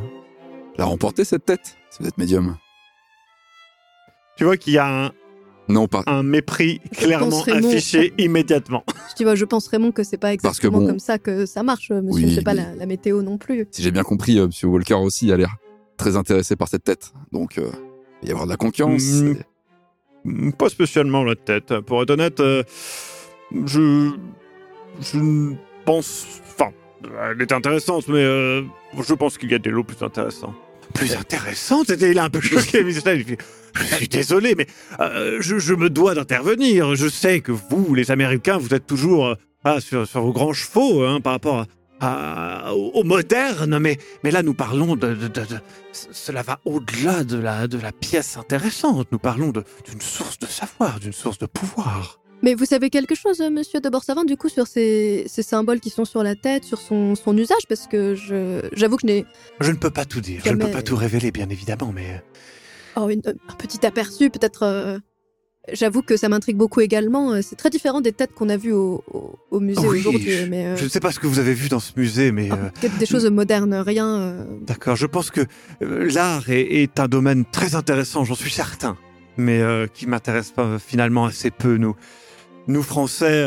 la 0.77 0.85
remporter, 0.85 1.23
cette 1.23 1.45
tête, 1.45 1.77
si 1.91 2.01
vous 2.01 2.07
êtes 2.07 2.17
médium. 2.17 2.57
Tu 4.37 4.43
vois 4.45 4.57
qu'il 4.57 4.73
y 4.73 4.77
a 4.79 5.05
un, 5.05 5.11
Non, 5.69 5.87
pas. 5.87 6.01
un 6.07 6.23
mépris 6.23 6.79
clairement 6.91 7.43
affiché 7.43 8.13
immédiatement. 8.17 8.83
Je 9.11 9.15
dis, 9.15 9.25
bah, 9.25 9.35
je 9.35 9.45
pense 9.45 9.67
Raymond 9.67 9.91
que 9.91 10.01
c'est 10.03 10.17
pas 10.17 10.35
Parce 10.37 10.57
que 10.57 10.65
exactement 10.67 10.79
bon- 10.79 10.87
comme 10.87 10.99
ça 10.99 11.19
que 11.19 11.45
ça 11.45 11.61
marche, 11.61 11.91
monsieur. 11.91 12.25
Oui, 12.27 12.33
c'est 12.33 12.41
pas 12.43 12.55
mais- 12.55 12.63
la, 12.63 12.75
la 12.75 12.85
météo 12.87 13.21
non 13.21 13.37
plus. 13.37 13.67
Si 13.69 13.83
j'ai 13.83 13.91
bien 13.91 14.01
compris, 14.01 14.39
euh, 14.39 14.47
Monsieur 14.47 14.67
Walker 14.69 14.95
aussi 14.95 15.31
a 15.31 15.37
l'air 15.37 15.55
très 15.97 16.15
intéressé 16.17 16.55
par 16.55 16.67
cette 16.67 16.83
tête. 16.83 17.13
Donc, 17.31 17.59
euh, 17.59 17.69
il 18.23 18.25
va 18.25 18.29
y 18.29 18.31
avoir 18.31 18.45
de 18.47 18.51
la 18.51 18.57
concurrence. 18.57 19.03
Et- 19.03 19.21
Mm, 19.23 19.37
Pas 20.57 20.69
spécialement 20.69 21.23
la 21.23 21.35
tête. 21.35 21.79
Pour 21.81 22.01
être 22.01 22.11
honnête, 22.11 22.39
euh, 22.39 22.63
je. 23.65 24.11
Pense. 25.85 26.41
Enfin, 26.47 26.71
elle 27.31 27.41
est 27.41 27.51
intéressante, 27.51 28.07
mais 28.07 28.23
euh, 28.23 28.61
je 29.01 29.13
pense 29.13 29.37
qu'il 29.37 29.51
y 29.51 29.55
a 29.55 29.59
des 29.59 29.69
lots 29.69 29.83
plus 29.83 30.01
intéressants. 30.01 30.53
Plus 30.93 31.13
intéressants 31.15 31.83
C'était 31.85 32.11
il 32.11 32.19
a 32.19 32.25
un 32.25 32.29
peu 32.29 32.39
choqué, 32.41 32.85
Je 32.89 33.83
suis 33.95 34.07
désolé, 34.07 34.55
mais 34.55 34.67
euh, 34.99 35.37
je, 35.41 35.59
je 35.59 35.73
me 35.73 35.89
dois 35.89 36.15
d'intervenir. 36.15 36.95
Je 36.95 37.07
sais 37.07 37.41
que 37.41 37.51
vous, 37.51 37.95
les 37.95 38.11
Américains, 38.11 38.57
vous 38.57 38.73
êtes 38.73 38.87
toujours 38.87 39.35
ah, 39.65 39.81
sur, 39.81 40.07
sur 40.07 40.21
vos 40.21 40.31
grands 40.31 40.53
chevaux 40.53 41.03
hein, 41.03 41.19
par 41.19 41.33
rapport 41.33 41.59
à, 41.59 41.67
à- 42.03 42.73
au, 42.75 42.91
au 42.91 43.03
moderne, 43.03 43.79
mais, 43.79 43.97
mais 44.23 44.31
là, 44.31 44.43
nous 44.43 44.53
parlons 44.53 44.95
de. 44.95 45.13
de- 45.13 45.27
de- 45.27 45.45
cela 45.91 46.41
va 46.41 46.59
au-delà 46.65 47.23
de 47.23 47.37
la, 47.37 47.67
de 47.67 47.77
la 47.79 47.91
pièce 47.91 48.37
intéressante. 48.37 49.07
Nous 49.11 49.19
parlons 49.19 49.49
d'une 49.51 50.01
source 50.01 50.39
de 50.39 50.45
savoir, 50.47 50.99
d'une 50.99 51.13
source 51.13 51.37
de 51.37 51.45
pouvoir. 51.45 52.19
Mais 52.41 52.55
vous 52.55 52.65
savez 52.65 52.89
quelque 52.89 53.15
chose, 53.15 53.39
euh, 53.39 53.49
monsieur 53.49 53.79
de 53.79 53.87
Borsavin, 53.89 54.25
du 54.25 54.35
coup, 54.35 54.49
sur 54.49 54.67
ces, 54.67 55.23
ces 55.27 55.43
symboles 55.43 55.79
qui 55.79 55.89
sont 55.89 56.03
sur 56.03 56.23
la 56.23 56.35
tête, 56.35 56.65
sur 56.65 56.77
son, 56.79 57.15
son 57.15 57.37
usage? 57.37 57.65
Parce 57.69 57.87
que 57.87 58.15
je, 58.15 58.67
j'avoue 58.73 58.97
que 58.97 59.03
je 59.03 59.13
n'ai 59.13 59.25
Je 59.61 59.71
ne 59.71 59.77
peux 59.77 59.91
pas 59.91 60.03
tout 60.03 60.19
dire, 60.19 60.41
je 60.43 60.51
ne 60.51 60.57
peux 60.57 60.69
pas 60.71 60.81
tout 60.81 60.97
révéler, 60.97 61.31
bien 61.31 61.47
évidemment, 61.49 61.91
mais. 61.93 62.21
oh, 62.97 63.07
une- 63.09 63.21
un 63.25 63.53
petit 63.55 63.85
aperçu, 63.85 64.29
peut-être. 64.29 64.63
euh, 64.63 64.99
J'avoue 65.71 66.01
que 66.01 66.17
ça 66.17 66.27
m'intrigue 66.27 66.57
beaucoup 66.57 66.81
également. 66.81 67.31
Euh, 67.31 67.39
C'est 67.41 67.55
très 67.55 67.69
différent 67.69 68.01
des 68.01 68.11
têtes 68.11 68.33
qu'on 68.33 68.49
a 68.49 68.57
vues 68.57 68.73
au, 68.73 69.01
au- 69.13 69.39
au 69.49 69.59
musée 69.61 69.87
Oui, 69.87 69.99
aujourd'hui. 69.99 70.29
Mais 70.49 70.65
euh, 70.65 70.75
Je 70.75 70.83
ne 70.83 70.89
sais 70.89 70.99
pas 70.99 71.11
ce 71.13 71.19
que 71.19 71.27
vous 71.27 71.39
avez 71.39 71.53
vu 71.53 71.69
dans 71.69 71.79
ce 71.79 71.93
musée, 71.95 72.33
mais. 72.33 72.49
ah, 72.51 72.57
euh, 72.83 72.89
des 72.99 73.05
choses 73.05 73.25
modernes, 73.29 73.73
rien. 73.75 74.07
euh, 74.19 74.45
D'accord, 74.61 74.97
je 74.97 75.05
pense 75.05 75.31
que 75.31 75.41
l'art 75.79 76.49
est, 76.49 76.81
est 76.83 76.99
un 76.99 77.07
domaine 77.07 77.45
très 77.49 77.75
intéressant, 77.75 78.25
j'en 78.25 78.35
suis 78.35 78.51
certain, 78.51 78.97
mais 79.37 79.61
qui 79.93 80.05
m'intéresse 80.05 80.51
pas 80.51 80.79
finalement 80.79 81.25
assez 81.25 81.49
peu. 81.49 81.77
Nous, 81.77 81.95
nous 82.67 82.83
Français, 82.83 83.45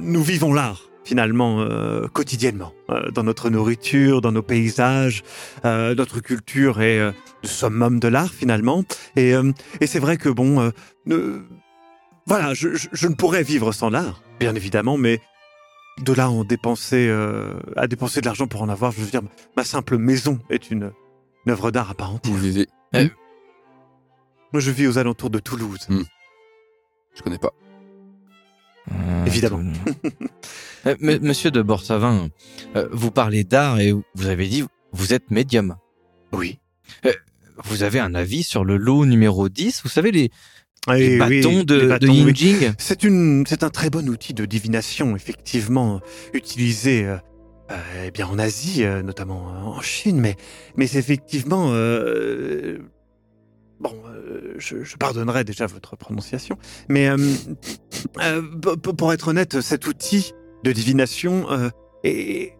nous 0.00 0.22
vivons 0.22 0.52
l'art 0.54 0.84
finalement 1.04 1.60
euh, 1.62 2.06
quotidiennement, 2.06 2.74
euh, 2.90 3.10
dans 3.10 3.22
notre 3.22 3.48
nourriture, 3.48 4.20
dans 4.20 4.30
nos 4.30 4.42
paysages, 4.42 5.22
euh, 5.64 5.94
notre 5.94 6.20
culture 6.20 6.82
est 6.82 6.98
le 6.98 7.14
summum 7.48 7.98
de 7.98 8.08
l'art 8.08 8.30
finalement. 8.30 8.84
Et, 9.16 9.32
et 9.80 9.86
c'est 9.86 10.00
vrai 10.00 10.18
que 10.18 10.28
bon, 10.28 10.70
ne- 11.08 11.42
voilà, 12.26 12.54
je, 12.54 12.74
je- 12.74 12.88
je 12.92 13.06
ne 13.08 13.14
pourrais 13.14 13.42
vivre 13.42 13.72
sans 13.72 13.90
l'art, 13.90 14.22
bien 14.38 14.54
évidemment, 14.54 14.96
mais 14.98 15.20
de 16.04 16.12
là 16.12 16.24
à 16.26 16.28
en 16.28 16.44
dépenser, 16.44 17.08
euh, 17.08 17.58
à 17.76 17.86
dépenser 17.88 18.20
de 18.20 18.26
l'argent 18.26 18.46
pour 18.46 18.62
en 18.62 18.68
avoir, 18.68 18.92
je 18.92 19.00
veux 19.00 19.10
dire, 19.10 19.22
ma 19.56 19.64
simple 19.64 19.98
maison 19.98 20.38
est 20.50 20.70
une, 20.70 20.92
une 21.46 21.52
œuvre 21.52 21.70
d'art 21.70 21.90
à 21.90 21.94
part 21.94 22.12
entière. 22.14 22.34
Vous 22.34 22.40
vivez. 22.40 22.68
Moi, 24.52 24.60
je 24.60 24.70
vis 24.70 24.86
aux 24.86 24.96
alentours 24.98 25.30
de 25.30 25.38
Toulouse. 25.40 25.86
Je 27.14 27.22
connais 27.22 27.38
pas. 27.38 27.52
Euh, 28.92 29.24
Évidemment. 29.26 29.62
Euh, 30.86 30.94
Monsieur 31.00 31.50
de 31.50 31.60
Borsavin, 31.60 32.28
euh, 32.76 32.88
vous 32.92 33.10
parlez 33.10 33.42
d'art 33.42 33.80
et 33.80 33.90
vous 33.92 34.26
avez 34.26 34.46
dit 34.46 34.64
vous 34.92 35.12
êtes 35.12 35.28
médium. 35.32 35.74
Oui. 36.32 36.60
Vous 37.64 37.82
avez 37.82 37.98
un 37.98 38.14
avis 38.14 38.44
sur 38.44 38.64
le 38.64 38.76
lot 38.76 39.04
numéro 39.04 39.48
10 39.48 39.82
Vous 39.82 39.88
savez, 39.88 40.12
les, 40.12 40.30
les 40.94 41.16
Et 41.16 41.20
oui, 41.20 41.40
bâtons 41.40 41.62
de, 41.64 41.74
les 41.74 41.82
de 41.82 41.88
bâtons, 41.88 42.06
oui. 42.08 42.18
Yinjing 42.18 42.72
C'est 42.78 43.02
une, 43.04 43.44
c'est 43.46 43.62
un 43.62 43.70
très 43.70 43.90
bon 43.90 44.08
outil 44.08 44.34
de 44.34 44.44
divination, 44.44 45.16
effectivement, 45.16 46.00
utilisé, 46.32 47.04
euh, 47.04 47.16
euh, 47.70 48.06
eh 48.06 48.10
bien, 48.10 48.26
en 48.26 48.38
Asie, 48.38 48.84
euh, 48.84 49.02
notamment 49.02 49.44
en 49.44 49.80
Chine, 49.80 50.18
mais, 50.20 50.36
mais 50.76 50.86
c'est 50.86 50.98
effectivement, 50.98 51.68
euh, 51.72 52.78
bon, 53.80 53.94
je, 54.56 54.82
je 54.82 54.96
pardonnerai 54.96 55.44
déjà 55.44 55.66
votre 55.66 55.96
prononciation, 55.96 56.56
mais 56.88 57.08
pour 58.96 59.12
être 59.12 59.28
honnête, 59.28 59.60
cet 59.60 59.86
outil 59.86 60.32
de 60.64 60.72
divination 60.72 61.46
est, 62.04 62.54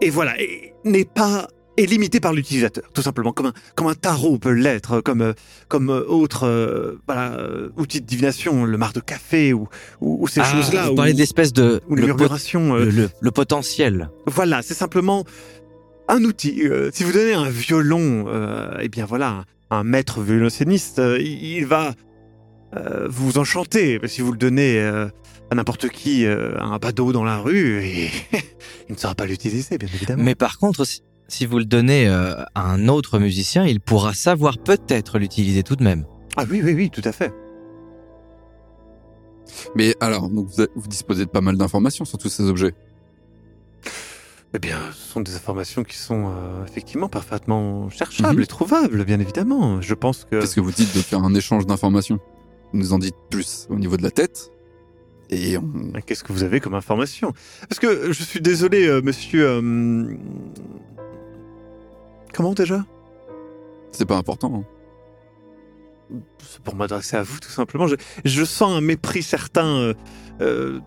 et 0.00 0.10
voilà, 0.10 0.40
et 0.40 0.74
n'est 0.84 1.04
pas 1.04 1.48
est 1.76 1.86
limité 1.86 2.20
par 2.20 2.32
l'utilisateur, 2.32 2.84
tout 2.94 3.02
simplement, 3.02 3.32
comme 3.32 3.46
un, 3.46 3.52
comme 3.74 3.86
un 3.88 3.94
tarot 3.94 4.38
peut 4.38 4.52
l'être, 4.52 5.00
comme, 5.00 5.20
euh, 5.20 5.32
comme 5.68 5.90
euh, 5.90 6.04
autre 6.06 6.44
euh, 6.46 6.98
voilà, 7.06 7.36
outil 7.76 8.00
de 8.00 8.06
divination, 8.06 8.64
le 8.64 8.78
mar 8.78 8.92
de 8.92 9.00
café 9.00 9.52
ou, 9.52 9.68
ou, 10.00 10.22
ou 10.22 10.28
ces 10.28 10.40
Ah, 10.40 10.44
choses-là. 10.44 10.86
Vous 10.86 10.92
ou- 10.92 10.94
parlez 10.96 11.12
de 11.12 11.18
l'espèce 11.18 11.52
de 11.52 11.82
ou 11.88 11.94
le, 11.94 12.14
pot- 12.14 12.30
euh, 12.54 13.08
le- 13.20 13.30
potentiel. 13.30 14.10
Voilà, 14.26 14.62
c'est 14.62 14.74
simplement 14.74 15.24
un 16.08 16.22
outil. 16.24 16.62
Euh, 16.64 16.90
si 16.92 17.04
vous 17.04 17.12
donnez 17.12 17.34
un 17.34 17.48
violon, 17.50 18.26
eh 18.80 18.88
bien 18.88 19.04
voilà, 19.04 19.44
un, 19.70 19.84
maître 19.84 20.20
violoncelliste, 20.22 21.00
il, 21.20 21.64
va 21.66 21.94
vous 23.08 23.38
enchanter. 23.38 24.00
Si 24.06 24.20
vous 24.22 24.32
le 24.32 24.38
donnez 24.38 24.80
à 24.80 25.54
n'importe 25.54 25.88
qui, 25.88 26.26
un 26.26 26.78
badaud 26.78 27.12
dans 27.12 27.24
la 27.24 27.38
rue, 27.38 27.82
et 27.84 28.10
il 28.88 28.92
ne 28.94 28.96
saura 28.98 29.14
pas 29.14 29.26
l'utiliser, 29.26 29.78
bien 29.78 29.88
évidemment. 29.94 30.22
Mais 30.22 30.34
par 30.34 30.58
contre, 30.58 30.84
si, 30.84 31.02
si 31.28 31.46
vous 31.46 31.58
le 31.58 31.64
donnez 31.64 32.08
euh, 32.08 32.34
à 32.54 32.70
un 32.70 32.88
autre 32.88 33.18
musicien, 33.18 33.64
il 33.66 33.80
pourra 33.80 34.14
savoir 34.14 34.58
peut-être 34.58 35.18
l'utiliser 35.18 35.62
tout 35.62 35.76
de 35.76 35.84
même. 35.84 36.04
Ah 36.36 36.44
oui, 36.50 36.60
oui, 36.62 36.74
oui, 36.74 36.90
tout 36.90 37.02
à 37.04 37.12
fait. 37.12 37.32
Mais 39.74 39.94
alors, 40.00 40.28
donc 40.28 40.48
vous, 40.48 40.64
vous 40.74 40.88
disposez 40.88 41.24
de 41.24 41.30
pas 41.30 41.40
mal 41.40 41.56
d'informations 41.56 42.04
sur 42.04 42.18
tous 42.18 42.28
ces 42.28 42.44
objets. 42.44 42.74
Eh 44.54 44.58
bien, 44.58 44.78
ce 44.92 45.12
sont 45.12 45.20
des 45.20 45.34
informations 45.34 45.82
qui 45.84 45.96
sont 45.96 46.28
euh, 46.28 46.64
effectivement 46.66 47.08
parfaitement 47.08 47.90
cherchables 47.90 48.36
Mhm. 48.36 48.42
et 48.42 48.46
trouvables, 48.46 49.04
bien 49.04 49.20
évidemment. 49.20 49.80
Je 49.82 49.94
pense 49.94 50.24
que... 50.24 50.40
Qu'est-ce 50.40 50.54
que 50.56 50.60
vous 50.60 50.72
dites 50.72 50.94
de 50.96 51.00
faire 51.00 51.22
un 51.22 51.34
échange 51.34 51.66
d'informations? 51.66 52.18
Vous 52.72 52.78
nous 52.78 52.92
en 52.92 52.98
dites 52.98 53.16
plus 53.30 53.66
au 53.70 53.76
niveau 53.76 53.96
de 53.96 54.02
la 54.02 54.10
tête. 54.10 54.50
Et 55.30 55.58
on... 55.58 55.62
Mais 55.92 56.02
Qu'est-ce 56.02 56.24
que 56.24 56.32
vous 56.32 56.42
avez 56.42 56.60
comme 56.60 56.74
information? 56.74 57.32
Parce 57.68 57.80
que 57.80 58.12
je 58.12 58.22
suis 58.22 58.40
désolé, 58.40 58.86
euh, 58.86 59.02
monsieur. 59.02 59.46
euh, 59.46 60.14
Comment 62.36 62.52
déjà? 62.52 62.84
C'est 63.92 64.04
pas 64.04 64.16
important. 64.18 64.52
hein. 64.54 64.64
C'est 66.38 66.62
pour 66.62 66.76
m'adresser 66.76 67.16
à 67.16 67.22
vous, 67.22 67.38
tout 67.40 67.48
simplement. 67.50 67.86
Je, 67.88 67.96
je 68.24 68.44
sens 68.44 68.70
un 68.76 68.80
mépris 68.80 69.22
certain 69.22 69.66
euh, 69.78 69.94
euh, 70.42 70.80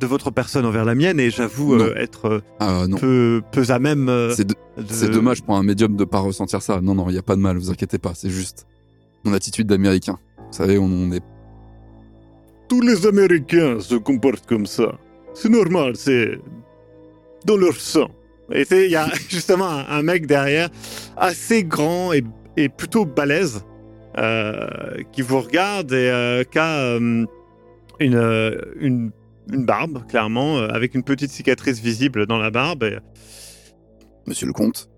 de 0.00 0.06
votre 0.06 0.30
personne 0.32 0.64
envers 0.66 0.84
la 0.84 0.94
mienne 0.96 1.20
et 1.20 1.30
j'avoue 1.30 1.74
euh, 1.74 1.94
être 1.96 2.26
euh, 2.26 2.40
Ah 2.58 2.86
non, 2.88 2.96
peu, 2.96 3.42
peu 3.52 3.62
à 3.68 3.78
même. 3.78 4.08
euh, 4.08 4.30
c'est 4.34 4.46
de- 4.46 4.54
de- 4.78 4.84
c'est 4.88 5.10
dommage 5.10 5.42
pour 5.42 5.56
un 5.56 5.62
médium 5.62 5.94
de 5.94 6.04
pas 6.04 6.18
ressentir 6.18 6.62
ça. 6.62 6.80
Non, 6.80 6.94
non, 6.94 7.08
il 7.10 7.14
y 7.14 7.18
a 7.18 7.22
pas 7.22 7.36
de 7.36 7.40
mal, 7.40 7.56
vous 7.58 7.70
inquiétez 7.70 7.98
pas. 7.98 8.12
C'est 8.14 8.30
juste 8.30 8.66
mon 9.24 9.32
attitude 9.32 9.66
d'américain. 9.68 10.18
Vous 10.38 10.52
savez, 10.52 10.78
on, 10.78 10.86
on 10.86 11.12
est 11.12 11.22
Tous 12.68 12.80
les 12.80 13.06
Américains 13.06 13.78
se 13.78 13.94
comportent 13.94 14.46
comme 14.46 14.66
ça. 14.66 14.98
C'est 15.34 15.50
normal, 15.50 15.96
c'est 15.96 16.38
dans 17.44 17.56
leur 17.56 17.76
sang. 17.76 18.08
Et 18.52 18.64
il 18.70 18.90
y 18.90 18.96
a 18.96 19.08
justement 19.28 19.68
un, 19.68 19.86
un 19.88 20.02
mec 20.02 20.26
derrière, 20.26 20.68
assez 21.16 21.64
grand 21.64 22.12
et, 22.12 22.22
et 22.56 22.68
plutôt 22.68 23.04
balèze, 23.04 23.64
euh, 24.18 24.66
qui 25.12 25.22
vous 25.22 25.40
regarde 25.40 25.92
et 25.92 26.08
euh, 26.10 26.44
qui 26.44 26.58
a 26.58 26.76
euh, 26.78 27.24
une, 28.00 28.60
une, 28.80 29.10
une 29.52 29.64
barbe, 29.64 30.06
clairement, 30.08 30.58
avec 30.58 30.94
une 30.94 31.02
petite 31.02 31.30
cicatrice 31.30 31.80
visible 31.80 32.26
dans 32.26 32.38
la 32.38 32.50
barbe. 32.50 32.84
et- 32.84 32.98
Monsieur 34.26 34.46
le 34.46 34.52
comte. 34.52 34.88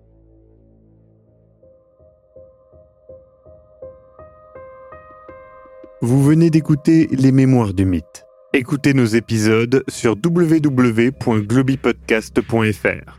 Vous 6.02 6.22
venez 6.22 6.50
d'écouter 6.50 7.08
Les 7.10 7.32
Mémoires 7.32 7.72
du 7.74 7.84
Mythe. 7.86 8.24
Écoutez 8.52 8.94
nos 8.94 9.04
épisodes 9.06 9.82
sur 9.88 10.14
www.globipodcast.fr. 10.24 13.18